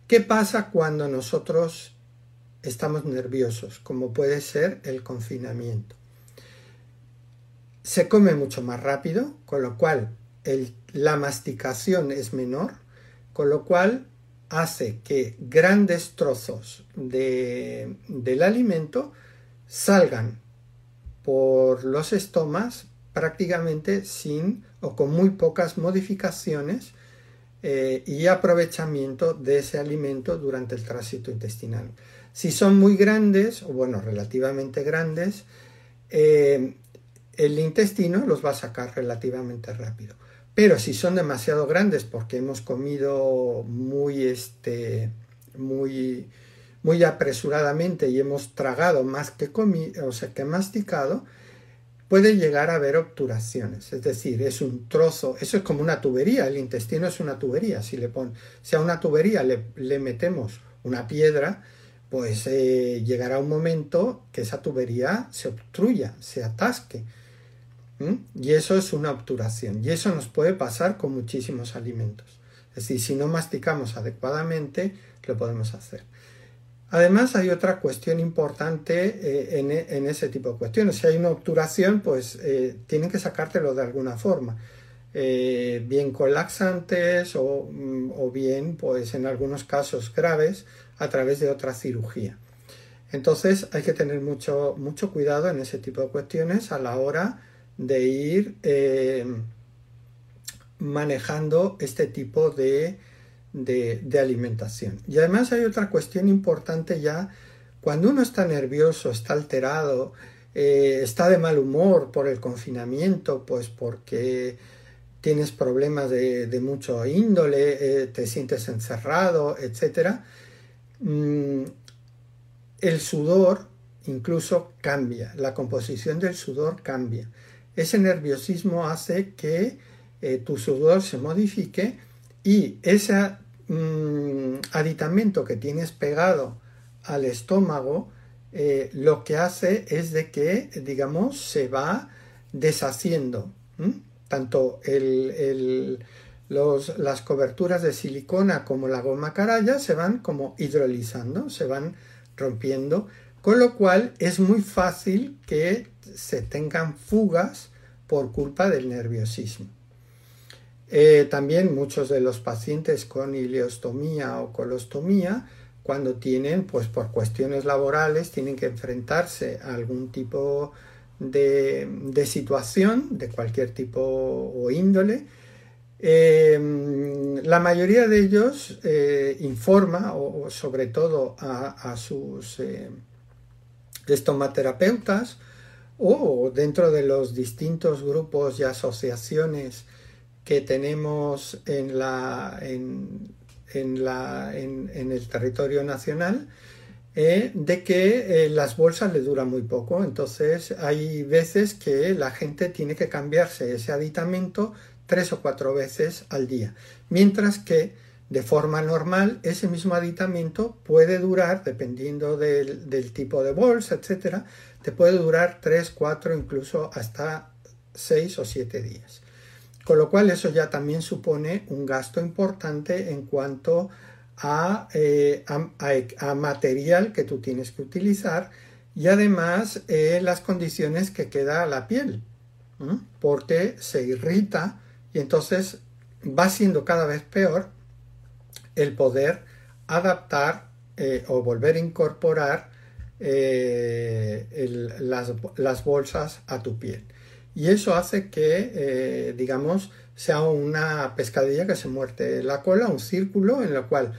¿Qué 0.08 0.20
pasa 0.20 0.70
cuando 0.70 1.08
nosotros 1.08 1.94
estamos 2.64 3.06
nerviosos? 3.06 3.80
Como 3.80 4.14
puede 4.14 4.42
ser 4.42 4.82
el 4.84 5.04
confinamiento. 5.04 5.96
Se 7.84 8.08
come 8.08 8.36
mucho 8.36 8.62
más 8.62 8.80
rápido, 8.82 9.34
con 9.46 9.62
lo 9.62 9.78
cual 9.78 10.16
la 10.94 11.16
masticación 11.16 12.12
es 12.12 12.34
menor, 12.34 12.74
con 13.34 13.50
lo 13.50 13.64
cual 13.64 14.06
hace 14.50 15.00
que 15.04 15.38
grandes 15.40 16.12
trozos 16.16 16.86
del 16.96 18.44
alimento 18.44 19.14
salgan 19.68 20.41
por 21.32 21.86
los 21.86 22.12
estomas 22.12 22.88
prácticamente 23.14 24.04
sin 24.04 24.66
o 24.82 24.98
con 24.98 25.12
muy 25.12 25.30
pocas 25.30 25.78
modificaciones 25.78 26.92
eh, 27.64 28.04
y 28.06 28.28
aprovechamiento 28.28 29.34
de 29.34 29.60
ese 29.60 29.80
alimento 29.80 30.38
durante 30.38 30.76
el 30.76 30.84
tránsito 30.84 31.32
intestinal. 31.32 31.92
Si 32.34 32.52
son 32.52 32.78
muy 32.78 32.98
grandes, 32.98 33.64
o 33.64 33.70
bueno, 33.70 34.02
relativamente 34.02 34.84
grandes, 34.84 35.46
eh, 36.10 36.76
el 37.38 37.60
intestino 37.60 38.26
los 38.28 38.44
va 38.44 38.50
a 38.50 38.56
sacar 38.56 38.94
relativamente 38.94 39.74
rápido. 39.74 40.16
Pero 40.54 40.80
si 40.80 40.94
son 40.94 41.16
demasiado 41.16 41.66
grandes 41.66 42.04
porque 42.04 42.40
hemos 42.40 42.60
comido 42.60 43.64
muy, 43.64 44.24
este, 44.24 45.12
muy, 45.58 46.30
muy 46.84 47.04
apresuradamente 47.04 48.10
y 48.10 48.20
hemos 48.20 48.56
tragado 48.56 49.04
más 49.04 49.32
que 49.32 49.52
comido, 49.52 50.08
o 50.08 50.12
sea, 50.12 50.34
que 50.34 50.46
masticado, 50.46 51.24
puede 52.12 52.36
llegar 52.36 52.70
a 52.70 52.76
haber 52.76 52.98
obturaciones. 52.98 53.94
Es 53.94 54.02
decir, 54.02 54.42
es 54.42 54.62
un 54.62 54.90
trozo, 54.90 55.38
eso 55.40 55.58
es 55.58 55.64
como 55.64 55.82
una 55.82 56.02
tubería, 56.02 56.48
el 56.48 56.58
intestino 56.58 57.08
es 57.08 57.20
una 57.20 57.40
tubería. 57.40 57.82
Si, 57.82 57.98
le 57.98 58.10
pon, 58.10 58.34
si 58.62 58.76
a 58.76 58.82
una 58.82 59.00
tubería 59.00 59.44
le, 59.44 60.00
metemos 60.00 60.60
una 60.84 61.08
piedra, 61.08 61.64
pues 62.10 62.48
eh, 62.48 63.02
llegará 63.06 63.40
un 63.40 63.48
momento 63.48 64.26
que 64.34 64.42
esa 64.42 64.62
tubería 64.62 65.30
se 65.32 65.48
obstruya, 65.48 66.16
se 66.20 66.44
atasque. 66.44 67.06
Y 68.36 68.52
eso 68.52 68.76
es 68.76 68.94
una 68.94 69.12
obturación. 69.12 69.82
Y 69.82 69.92
eso 69.92 70.14
nos 70.14 70.28
puede 70.28 70.54
pasar 70.54 70.98
con 70.98 71.14
muchísimos 71.14 71.76
alimentos. 71.76 72.28
Es 72.72 72.88
decir, 72.88 73.00
si 73.00 73.16
no 73.16 73.28
masticamos 73.28 73.96
adecuadamente, 73.96 74.96
lo 75.28 75.38
podemos 75.38 75.74
hacer. 75.76 76.04
Además, 76.92 77.38
hay 77.38 77.50
otra 77.50 77.80
cuestión 77.80 78.20
importante 78.20 79.06
eh, 79.06 79.60
e, 79.60 79.96
en, 79.98 80.08
ese 80.08 80.28
tipo 80.28 80.52
de 80.52 80.58
cuestiones. 80.58 80.98
Si 80.98 81.08
hay 81.08 81.16
una 81.16 81.30
obturación, 81.30 82.02
pues 82.02 82.38
eh, 82.42 82.76
tienen 82.86 83.10
que 83.10 83.18
sacártelo 83.18 83.74
de 83.74 83.82
alguna 83.82 84.18
forma. 84.18 84.58
Eh, 85.14 85.84
bien 85.88 86.12
con 86.12 86.34
laxantes 86.34 87.36
o, 87.38 87.70
mm, 87.72 88.12
o, 88.16 88.30
bien, 88.30 88.76
pues 88.76 89.14
en 89.14 89.26
algunos 89.26 89.64
casos 89.64 90.14
graves, 90.14 90.66
a 90.98 91.10
través 91.10 91.40
de 91.40 91.50
otra 91.50 91.74
cirugía. 91.74 92.38
Entonces 93.14 93.68
hay 93.72 93.84
que 93.84 93.94
tener 93.94 94.20
mucho, 94.20 94.76
mucho 94.78 95.12
cuidado 95.12 95.50
en 95.50 95.60
ese 95.60 95.78
tipo 95.78 96.02
de 96.02 96.10
cuestiones 96.10 96.74
a 96.74 96.80
la 96.80 96.98
hora 96.98 97.42
de 97.78 98.04
ir 98.04 98.56
manejando 100.80 101.78
este 101.80 102.08
tipo 102.08 102.50
de, 102.50 103.00
alimentación. 103.54 105.00
Y 105.08 105.18
además 105.18 105.52
hay 105.52 105.66
otra 105.66 105.90
cuestión 105.90 106.30
importante 106.30 107.02
ya, 107.02 107.30
cuando 107.82 108.10
uno 108.10 108.22
está 108.22 108.46
nervioso, 108.46 109.10
está 109.12 109.34
alterado, 109.34 110.14
eh, 110.54 111.00
está 111.04 111.30
de 111.30 111.38
mal 111.38 111.58
humor 111.58 112.12
por 112.12 112.28
el 112.28 112.40
confinamiento, 112.40 113.46
pues 113.46 113.70
porque 113.70 114.58
tienes 115.22 115.52
problemas 115.52 116.10
de, 116.10 116.60
mucho 116.62 117.06
índole, 117.06 118.04
eh, 118.04 118.08
te 118.08 118.28
sientes 118.28 118.68
encerrado, 118.68 119.58
etc. 119.58 120.20
Mm, 121.00 121.64
el 122.82 123.00
sudor 123.00 123.72
incluso 124.08 124.74
cambia, 124.82 125.34
la 125.36 125.54
composición 125.54 126.20
del 126.20 126.36
sudor 126.36 126.82
cambia. 126.82 127.30
Ese 127.76 128.00
nerviosismo 128.00 128.88
hace 128.88 129.34
que 129.36 129.78
eh, 130.22 130.42
tu 130.44 130.58
sudor 130.58 131.02
se 131.02 131.18
modifique 131.18 132.00
y 132.44 132.80
ese 132.82 133.38
mm, 133.72 134.60
aditamento 134.74 135.44
que 135.46 135.56
tienes 135.56 135.92
pegado 135.92 136.58
al 137.04 137.26
estómago 137.26 138.10
eh, 138.54 138.90
lo 138.94 139.24
que 139.24 139.38
hace 139.38 139.86
es 139.90 140.12
de 140.12 140.30
que, 140.30 140.70
digamos, 140.76 141.40
se 141.40 141.68
va 141.68 142.10
deshaciendo. 142.52 143.52
Tanto 144.28 144.80
las 146.98 147.22
coberturas 147.22 147.82
de 147.82 147.94
silicona 147.94 148.66
como 148.66 148.88
la 148.88 149.02
goma 149.02 149.34
caraya 149.34 149.80
se 149.80 149.96
van 149.96 150.20
como 150.20 150.56
hidrolizando, 150.58 151.50
se 151.50 151.66
van 151.66 151.96
rompiendo, 152.38 153.08
con 153.42 153.60
lo 153.60 153.76
cual 153.76 154.14
es 154.20 154.40
muy 154.40 154.62
fácil 154.62 155.40
que 155.48 155.88
se 156.14 156.42
tengan 156.42 156.96
fugas 156.96 157.70
por 158.08 158.32
culpa 158.32 158.70
del 158.70 158.90
nerviosismo. 158.90 159.68
Eh, 160.94 161.26
también 161.30 161.74
muchos 161.74 162.10
de 162.10 162.20
los 162.20 162.42
pacientes 162.42 163.06
con 163.06 163.34
ileostomía 163.34 164.42
o 164.42 164.52
colostomía 164.52 165.48
cuando 165.84 166.16
tienen, 166.16 166.66
pues 166.66 166.88
por 166.88 167.12
cuestiones 167.12 167.64
laborales, 167.64 168.32
tienen 168.32 168.58
que 168.58 168.66
enfrentarse 168.66 169.60
a 169.64 169.74
algún 169.74 170.12
tipo 170.12 170.74
de, 171.18 172.26
situación, 172.26 173.18
de 173.18 173.30
cualquier 173.30 173.72
tipo 173.72 174.02
o 174.02 174.70
índole. 174.70 175.26
Em, 176.00 177.36
la 177.44 177.60
mayoría 177.60 178.08
de 178.10 178.20
ellos 178.20 178.80
eh, 178.84 179.38
informa, 179.40 180.14
o, 180.14 180.50
sobre 180.50 180.88
todo 180.88 181.38
a, 181.40 181.96
sus 181.96 182.60
eh, 182.60 182.90
estomaterapeutas, 184.08 185.38
o 185.98 186.52
dentro 186.54 186.92
de 186.92 187.04
los 187.04 187.34
distintos 187.34 188.04
grupos 188.04 188.60
y 188.60 188.64
asociaciones 188.64 189.86
que 190.44 190.62
tenemos 190.62 191.62
en, 191.66 191.98
la, 191.98 192.60
en, 192.62 194.04
la, 194.04 194.58
en, 194.58 195.12
el 195.12 195.28
territorio 195.28 195.84
nacional, 195.84 196.48
eh, 197.14 197.52
de 197.54 197.84
que 197.84 198.46
eh, 198.46 198.50
las 198.50 198.78
bolsas 198.78 199.14
le 199.14 199.20
duran 199.22 199.50
muy 199.50 199.62
poco. 199.62 200.04
Entonces 200.04 200.72
hay 200.80 201.24
veces 201.24 201.74
que 201.74 202.14
la 202.14 202.32
gente 202.32 202.70
tiene 202.70 202.96
que 202.96 203.10
cambiarse 203.10 203.76
ese 203.76 203.92
aditamento 203.92 204.74
tres 205.06 205.34
o 205.34 205.42
cuatro 205.42 205.74
veces 205.74 206.26
al 206.30 206.48
día. 206.48 206.74
Mientras 207.10 207.60
que 207.60 207.94
de 208.30 208.44
forma 208.44 208.82
normal 208.82 209.40
ese 209.44 209.68
mismo 209.68 209.94
aditamento 209.94 210.78
puede 210.84 211.20
durar, 211.20 211.66
dependiendo 211.66 212.38
del, 212.38 212.90
del 212.90 213.12
tipo 213.12 213.44
de 213.44 213.52
bolsa, 213.52 213.96
etcétera, 213.96 214.46
te 214.82 214.92
puede 214.92 215.18
durar 215.18 215.60
3, 215.62 215.92
4, 215.92 216.34
incluso 216.36 216.90
hasta 216.94 217.52
6 217.94 218.40
o 218.40 218.46
7 218.46 218.82
días. 218.82 219.21
Con 219.86 219.98
lo 219.98 220.10
cual 220.10 220.30
eso 220.30 220.50
ya 220.50 220.70
también 220.70 221.02
supone 221.02 221.64
un 221.68 221.86
gasto 221.86 222.20
importante 222.20 223.12
en 223.12 223.24
cuanto 223.24 223.90
a, 224.38 224.88
eh, 224.94 225.44
a, 225.48 226.36
material 226.36 227.14
que 227.14 227.24
tú 227.24 227.40
tienes 227.40 227.72
que 227.72 227.82
utilizar 227.82 228.50
y 228.96 229.08
además 229.08 229.82
eh, 229.88 230.20
las 230.22 230.42
condiciones 230.42 231.12
que 231.12 231.30
queda 231.30 231.66
la 231.66 231.88
piel, 231.88 232.22
porque 233.20 233.76
se 233.80 234.04
irrita 234.04 234.82
y 235.14 235.20
entonces 235.20 235.80
va 236.28 236.50
siendo 236.50 236.84
cada 236.84 237.06
vez 237.06 237.22
peor 237.22 237.70
el 238.76 238.96
poder 238.96 239.44
adaptar 239.86 240.72
eh, 240.98 241.24
o 241.28 241.44
volver 241.44 241.76
a 241.76 241.80
incorporar 241.80 242.72
las, 245.58 245.84
bolsas 245.86 246.40
a 246.48 246.64
tu 246.64 246.80
piel. 246.80 247.06
Y 247.54 247.68
eso 247.68 247.96
hace 247.96 248.30
que, 248.30 248.72
eh, 248.74 249.34
digamos, 249.38 249.92
sea 250.16 250.42
una 250.42 251.16
pescadilla 251.16 251.68
que 251.68 251.76
se 251.76 251.88
muerte 251.88 252.44
la 252.44 252.62
cola, 252.62 252.88
un 252.88 253.00
círculo 253.00 253.62
en 253.64 253.74
el 253.74 253.84
cual 253.84 254.14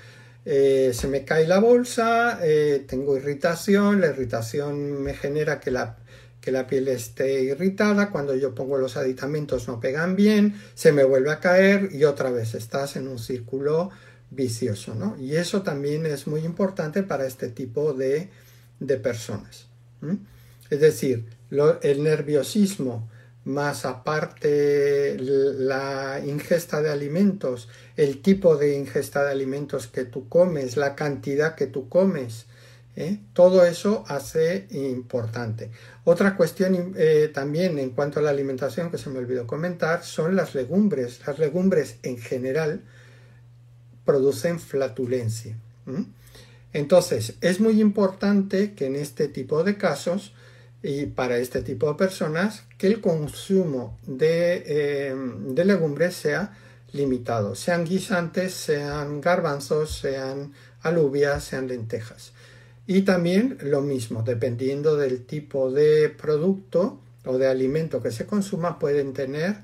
eh, 0.45 0.93
se 0.95 1.09
me 1.09 1.25
cae 1.25 1.47
la 1.47 1.61
bolsa, 1.61 2.41
tengo 2.87 3.17
irritación, 3.17 4.01
la 4.01 4.09
irritación 4.09 5.03
me 5.03 5.15
genera 5.15 5.61
que 5.61 5.71
la, 5.71 5.97
que 6.41 6.51
la 6.51 6.67
piel 6.67 6.89
esté 6.89 7.43
irritada, 7.45 8.11
cuando 8.11 8.35
yo 8.35 8.55
pongo 8.55 8.79
los 8.79 8.97
aditamentos 8.97 9.69
no 9.69 9.81
pegan 9.81 10.17
bien, 10.17 10.61
se 10.75 10.93
me 10.93 11.05
vuelve 11.05 11.31
a 11.31 11.41
caer 11.41 11.91
y 11.93 12.05
otra 12.05 12.31
vez 12.31 12.55
estás 12.55 12.97
en 12.97 13.07
un 13.07 13.19
círculo 13.19 13.91
vicioso, 14.31 14.95
¿no? 14.95 15.17
Y 15.19 15.37
eso 15.37 15.63
también 15.63 16.07
es 16.07 16.27
muy 16.27 16.41
importante 16.45 17.03
para 17.03 17.27
este 17.27 17.49
tipo 17.49 17.93
de 17.93 18.31
de 18.87 18.97
personas. 18.97 19.67
Es 20.71 20.81
decir, 20.81 21.27
el 21.83 22.03
nerviosismo 22.03 23.09
más 23.45 23.85
aparte 23.85 25.17
la 25.19 26.21
ingesta 26.25 26.81
de 26.81 26.91
alimentos, 26.91 27.69
el 27.97 28.23
tipo 28.23 28.57
de 28.57 28.77
ingesta 28.77 29.25
de 29.25 29.33
alimentos 29.33 29.89
que 29.89 30.05
tú 30.05 30.29
comes, 30.29 30.77
la 30.77 30.95
cantidad 30.95 31.55
que 31.57 31.67
tú 31.67 31.89
comes, 31.89 32.47
¿eh? 32.95 33.19
todo 33.33 33.65
eso 33.65 34.05
hace 34.07 34.67
importante. 34.71 35.71
Otra 36.05 36.37
cuestión 36.37 36.95
eh, 36.97 37.31
también 37.33 37.79
en 37.79 37.91
cuanto 37.91 38.21
a 38.21 38.23
la 38.23 38.31
alimentación 38.31 38.91
que 38.91 38.99
se 38.99 39.11
me 39.11 39.19
olvidó 39.19 39.47
comentar 39.47 40.05
son 40.05 40.37
las 40.37 40.55
legumbres. 40.55 41.21
Las 41.27 41.39
legumbres 41.39 41.97
en 42.03 42.19
general 42.19 42.83
producen 44.05 44.61
flatulencia. 44.61 45.57
Entonces, 46.73 47.35
es 47.41 47.61
muy 47.61 47.81
importante 47.81 48.75
que 48.75 48.87
en 48.87 48.97
este 48.97 49.29
tipo 49.29 49.63
de 49.65 49.77
casos 49.77 50.33
y 50.83 51.07
para 51.07 51.39
este 51.39 51.63
tipo 51.63 51.89
de 51.89 51.95
personas, 51.95 52.65
que 52.77 52.89
el 52.89 53.01
consumo 53.01 53.99
de, 54.07 54.65
eh, 54.67 55.15
legumbres 55.65 56.15
sea 56.17 56.57
limitado, 56.93 57.55
sean 57.55 57.85
guisantes, 57.85 58.53
sean 58.53 59.21
garbanzos, 59.21 59.97
sean 59.99 60.53
alubias, 60.83 61.45
sean 61.45 61.69
lentejas. 61.69 62.33
Y 62.87 63.03
también 63.03 63.59
lo 63.63 63.81
mismo, 63.81 64.23
dependiendo 64.23 64.97
del 64.97 65.25
tipo 65.25 65.71
de 65.71 66.09
producto 66.09 67.01
o 67.25 67.39
de 67.39 67.47
alimento 67.47 68.03
que 68.03 68.11
se 68.11 68.27
consuma, 68.27 68.79
pueden 68.79 69.13
tener 69.13 69.57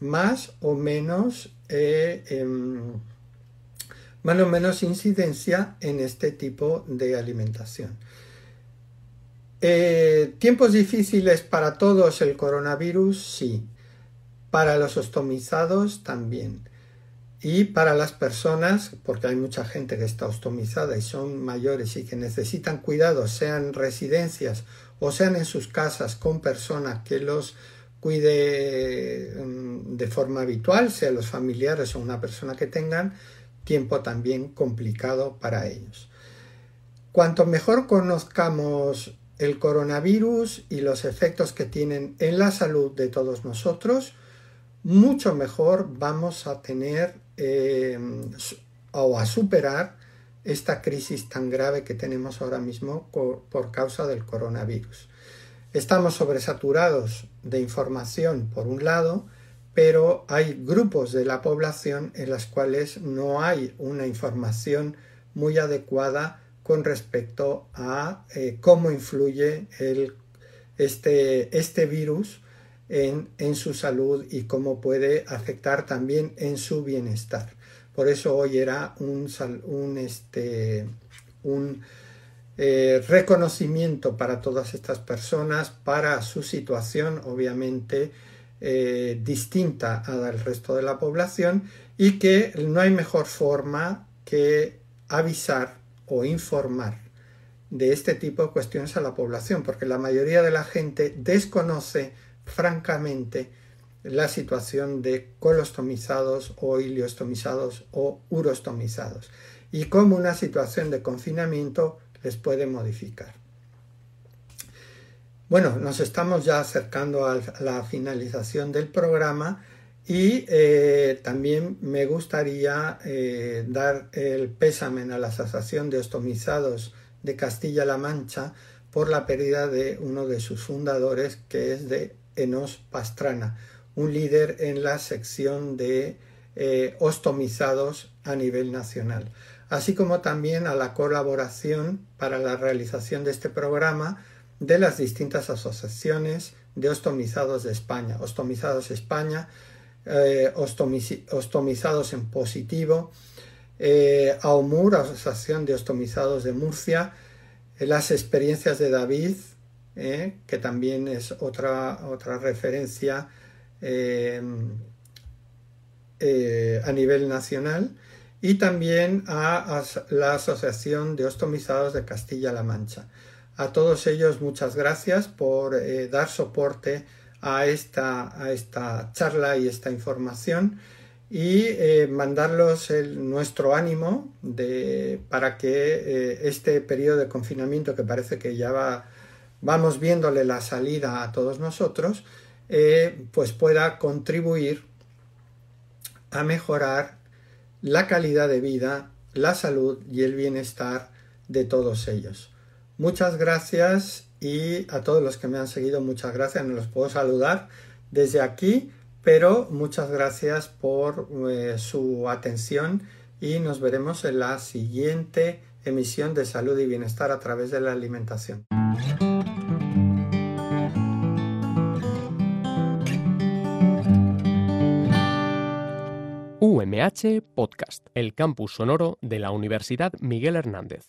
más 0.00 0.54
o 0.60 0.74
menos 0.74 1.50
eh, 1.68 2.24
em, 2.28 2.94
más 4.22 4.38
o 4.38 4.46
menos 4.46 4.82
incidencia 4.82 5.76
en 5.80 6.00
este 6.00 6.30
tipo 6.30 6.84
de 6.86 7.16
alimentación. 7.16 7.96
Eh, 9.64 10.34
¿Tiempos 10.40 10.72
difíciles 10.72 11.42
para 11.42 11.78
todos 11.78 12.20
el 12.20 12.36
coronavirus? 12.36 13.24
Sí. 13.24 13.64
Para 14.50 14.76
los 14.76 14.96
ostomizados 14.96 16.02
también. 16.02 16.68
Y 17.40 17.64
para 17.64 17.94
las 17.94 18.10
personas, 18.10 18.90
porque 19.04 19.28
hay 19.28 19.36
mucha 19.36 19.64
gente 19.64 19.96
que 19.96 20.04
está 20.04 20.26
ostomizada 20.26 20.96
y 20.98 21.00
son 21.00 21.40
mayores 21.44 21.96
y 21.96 22.04
que 22.04 22.16
necesitan 22.16 22.78
cuidados, 22.78 23.30
sean 23.30 23.72
residencias 23.72 24.64
o 24.98 25.12
sean 25.12 25.36
en 25.36 25.44
sus 25.44 25.68
casas 25.68 26.16
con 26.16 26.40
personas 26.40 27.04
que 27.04 27.20
los 27.20 27.54
cuide 28.00 29.32
mm, 29.44 29.96
de 29.96 30.08
forma 30.08 30.40
habitual, 30.40 30.90
sea 30.90 31.12
los 31.12 31.28
familiares 31.28 31.94
o 31.94 32.00
una 32.00 32.20
persona 32.20 32.56
que 32.56 32.66
tengan, 32.66 33.14
tiempo 33.62 34.00
también 34.00 34.48
complicado 34.48 35.38
para 35.40 35.68
ellos. 35.68 36.08
Cuanto 37.12 37.46
mejor 37.46 37.86
conozcamos 37.86 39.14
el 39.38 39.58
coronavirus 39.58 40.64
y 40.68 40.80
los 40.80 41.04
efectos 41.04 41.52
que 41.52 41.64
tienen 41.64 42.16
en 42.18 42.38
la 42.38 42.50
salud 42.50 42.92
de 42.92 43.08
todos 43.08 43.44
nosotros, 43.44 44.14
mucho 44.82 45.34
mejor 45.34 45.88
vamos 45.98 46.46
a 46.46 46.62
tener 46.62 47.16
eh, 47.36 47.98
o 48.92 49.18
a 49.18 49.26
superar 49.26 49.96
esta 50.44 50.82
crisis 50.82 51.28
tan 51.28 51.50
grave 51.50 51.84
que 51.84 51.94
tenemos 51.94 52.42
ahora 52.42 52.58
mismo 52.58 53.08
por 53.12 53.70
causa 53.70 54.06
del 54.06 54.24
coronavirus. 54.24 55.08
Estamos 55.72 56.14
sobresaturados 56.14 57.28
de 57.42 57.60
información 57.60 58.50
por 58.52 58.66
un 58.66 58.84
lado, 58.84 59.26
pero 59.72 60.26
hay 60.28 60.62
grupos 60.62 61.12
de 61.12 61.24
la 61.24 61.40
población 61.40 62.12
en 62.14 62.28
las 62.28 62.44
cuales 62.44 63.00
no 63.00 63.40
hay 63.40 63.74
una 63.78 64.06
información 64.06 64.98
muy 65.32 65.56
adecuada 65.56 66.42
con 66.62 66.84
respecto 66.84 67.68
a 67.74 68.24
eh, 68.34 68.58
cómo 68.60 68.90
influye 68.90 69.66
este, 70.78 71.56
este, 71.56 71.86
virus 71.86 72.40
en, 72.88 73.54
su 73.54 73.74
salud 73.74 74.24
y 74.30 74.42
cómo 74.42 74.80
puede 74.80 75.24
afectar 75.26 75.86
también 75.86 76.34
en 76.36 76.58
su 76.58 76.84
bienestar. 76.84 77.52
Por 77.94 78.08
eso 78.08 78.36
hoy 78.36 78.58
era 78.58 78.94
un, 78.98 79.28
un, 79.64 79.98
este, 79.98 80.86
un 81.42 81.82
eh, 82.58 83.02
reconocimiento 83.08 84.16
para 84.16 84.40
todas 84.40 84.74
estas 84.74 84.98
personas, 84.98 85.70
para 85.70 86.20
su 86.22 86.42
situación, 86.42 87.20
obviamente, 87.24 88.12
eh, 88.60 89.18
distinta 89.24 90.02
al 90.06 90.38
resto 90.38 90.76
de 90.76 90.82
la 90.82 90.98
población 90.98 91.64
y 91.96 92.18
que 92.18 92.52
no 92.68 92.80
hay 92.80 92.90
mejor 92.90 93.26
forma 93.26 94.06
que 94.24 94.78
avisar 95.08 95.81
o 96.14 96.26
informar 96.26 96.98
de 97.70 97.94
este 97.94 98.14
tipo 98.14 98.42
de 98.42 98.50
cuestiones 98.50 98.98
a 98.98 99.00
la 99.00 99.14
población, 99.14 99.62
porque 99.62 99.86
la 99.86 99.96
mayoría 99.96 100.42
de 100.42 100.50
la 100.50 100.62
gente 100.62 101.14
desconoce 101.16 102.12
francamente 102.44 103.50
la 104.02 104.28
situación 104.28 105.00
de 105.00 105.32
colostomizados 105.38 106.52
o 106.56 106.80
iliostomizados 106.80 107.86
o 107.92 108.20
urostomizados 108.28 109.30
y 109.70 109.86
cómo 109.86 110.16
una 110.16 110.34
situación 110.34 110.90
de 110.90 111.02
confinamiento 111.02 111.98
les 112.22 112.36
puede 112.36 112.66
modificar. 112.66 113.32
Bueno, 115.48 115.76
nos 115.76 116.00
estamos 116.00 116.44
ya 116.44 116.60
acercando 116.60 117.26
a 117.26 117.40
la 117.60 117.84
finalización 117.84 118.70
del 118.70 118.88
programa 118.88 119.64
y 120.06 120.44
eh, 120.48 121.20
también 121.22 121.78
me 121.80 122.06
gustaría 122.06 122.98
eh, 123.04 123.64
dar 123.68 124.08
el 124.12 124.48
pésame 124.50 125.02
a 125.12 125.18
la 125.18 125.28
Asociación 125.28 125.90
de 125.90 125.98
Ostomizados 125.98 126.92
de 127.22 127.36
Castilla-La 127.36 127.98
Mancha 127.98 128.52
por 128.90 129.08
la 129.08 129.26
pérdida 129.26 129.68
de 129.68 129.98
uno 130.00 130.26
de 130.26 130.40
sus 130.40 130.64
fundadores, 130.64 131.38
que 131.48 131.72
es 131.72 131.88
de 131.88 132.16
Enos 132.34 132.82
Pastrana, 132.90 133.58
un 133.94 134.12
líder 134.12 134.56
en 134.60 134.82
la 134.82 134.98
sección 134.98 135.76
de 135.76 136.16
eh, 136.56 136.96
ostomizados 136.98 138.12
a 138.24 138.34
nivel 138.34 138.72
nacional. 138.72 139.32
así 139.70 139.94
como 139.94 140.20
también 140.20 140.66
a 140.66 140.74
la 140.74 140.92
colaboración 140.92 142.06
para 142.18 142.38
la 142.38 142.56
realización 142.56 143.24
de 143.24 143.30
este 143.30 143.48
programa 143.48 144.22
de 144.60 144.78
las 144.78 144.98
distintas 144.98 145.48
asociaciones 145.48 146.52
de 146.74 146.90
ostomizados 146.90 147.62
de 147.62 147.72
España, 147.72 148.18
Ostomizados 148.20 148.90
España, 148.90 149.48
eh, 150.04 150.52
Ostomizados 150.56 152.12
en 152.12 152.26
Positivo, 152.30 153.12
eh, 153.84 154.38
AOMUR, 154.42 154.94
Asociación 154.94 155.64
de 155.64 155.74
Ostomizados 155.74 156.44
de 156.44 156.52
Murcia, 156.52 157.14
eh, 157.80 157.86
las 157.86 158.12
experiencias 158.12 158.78
de 158.78 158.90
David, 158.90 159.34
eh, 159.96 160.36
que 160.46 160.58
también 160.58 161.08
es 161.08 161.32
otra, 161.40 162.06
otra 162.06 162.38
referencia 162.38 163.28
a 166.84 166.92
nivel 166.92 167.28
nacional, 167.28 167.96
y 168.40 168.54
también 168.54 169.24
a, 169.26 169.82
la 170.10 170.34
Asociación 170.34 171.16
de 171.16 171.24
Ostomizados 171.24 171.92
de 171.92 172.04
Castilla-La 172.04 172.62
Mancha. 172.62 173.08
A 173.56 173.72
todos 173.72 174.06
ellos 174.06 174.40
muchas 174.40 174.76
gracias 174.76 175.26
por 175.26 175.74
dar 176.08 176.28
soporte 176.28 177.04
a 177.42 177.66
esta, 177.66 178.40
a 178.42 178.52
esta 178.52 179.10
charla 179.12 179.56
y 179.58 179.68
esta 179.68 179.90
información 179.90 180.80
y 181.28 181.64
eh, 181.66 182.08
mandarlos 182.10 182.90
nuestro 182.90 183.74
ánimo 183.74 184.32
de, 184.42 185.20
para 185.28 185.58
que 185.58 185.94
eh, 185.94 186.40
este 186.44 186.80
periodo 186.80 187.18
de 187.18 187.28
confinamiento 187.28 187.96
que 187.96 188.04
parece 188.04 188.38
que 188.38 188.56
ya 188.56 188.70
va, 188.70 189.06
vamos 189.60 189.98
viéndole 189.98 190.44
la 190.44 190.60
salida 190.60 191.22
a 191.22 191.32
todos 191.32 191.58
nosotros, 191.58 192.24
eh, 192.68 193.26
pues 193.32 193.52
pueda 193.52 193.98
contribuir 193.98 194.84
a 196.30 196.44
mejorar 196.44 197.18
la 197.80 198.06
calidad 198.06 198.48
de 198.48 198.60
vida, 198.60 199.10
la 199.34 199.54
salud 199.54 200.04
y 200.10 200.22
el 200.22 200.34
bienestar 200.34 201.10
de 201.48 201.64
todos 201.64 202.08
ellos. 202.08 202.52
Muchas 202.98 203.36
gracias 203.36 204.26
y 204.42 204.86
a 204.90 205.02
todos 205.02 205.22
los 205.22 205.36
que 205.36 205.48
me 205.48 205.58
han 205.58 205.68
seguido, 205.68 206.00
muchas 206.00 206.34
gracias. 206.34 206.64
No 206.64 206.74
los 206.74 206.88
puedo 206.88 207.08
saludar 207.08 207.68
desde 208.10 208.40
aquí 208.40 208.90
pero 209.22 209.68
muchas 209.70 210.10
gracias 210.10 210.68
por 210.68 211.28
eh, 211.48 211.78
su 211.78 212.28
atención 212.28 213.02
y 213.40 213.60
nos 213.60 213.80
veremos 213.80 214.24
en 214.24 214.40
la 214.40 214.58
siguiente 214.58 215.60
emisión 215.84 216.34
de 216.34 216.44
salud 216.44 216.78
y 216.78 216.86
bienestar 216.86 217.30
a 217.30 217.38
través 217.38 217.70
de 217.70 217.80
la 217.80 217.92
alimentación. 217.92 218.64
UMH 226.60 227.42
Podcast, 227.54 228.06
el 228.14 228.34
campus 228.34 228.74
sonoro 228.74 229.18
de 229.20 229.40
la 229.40 229.50
Universidad 229.50 230.12
Miguel 230.20 230.54
Hernández. 230.54 231.00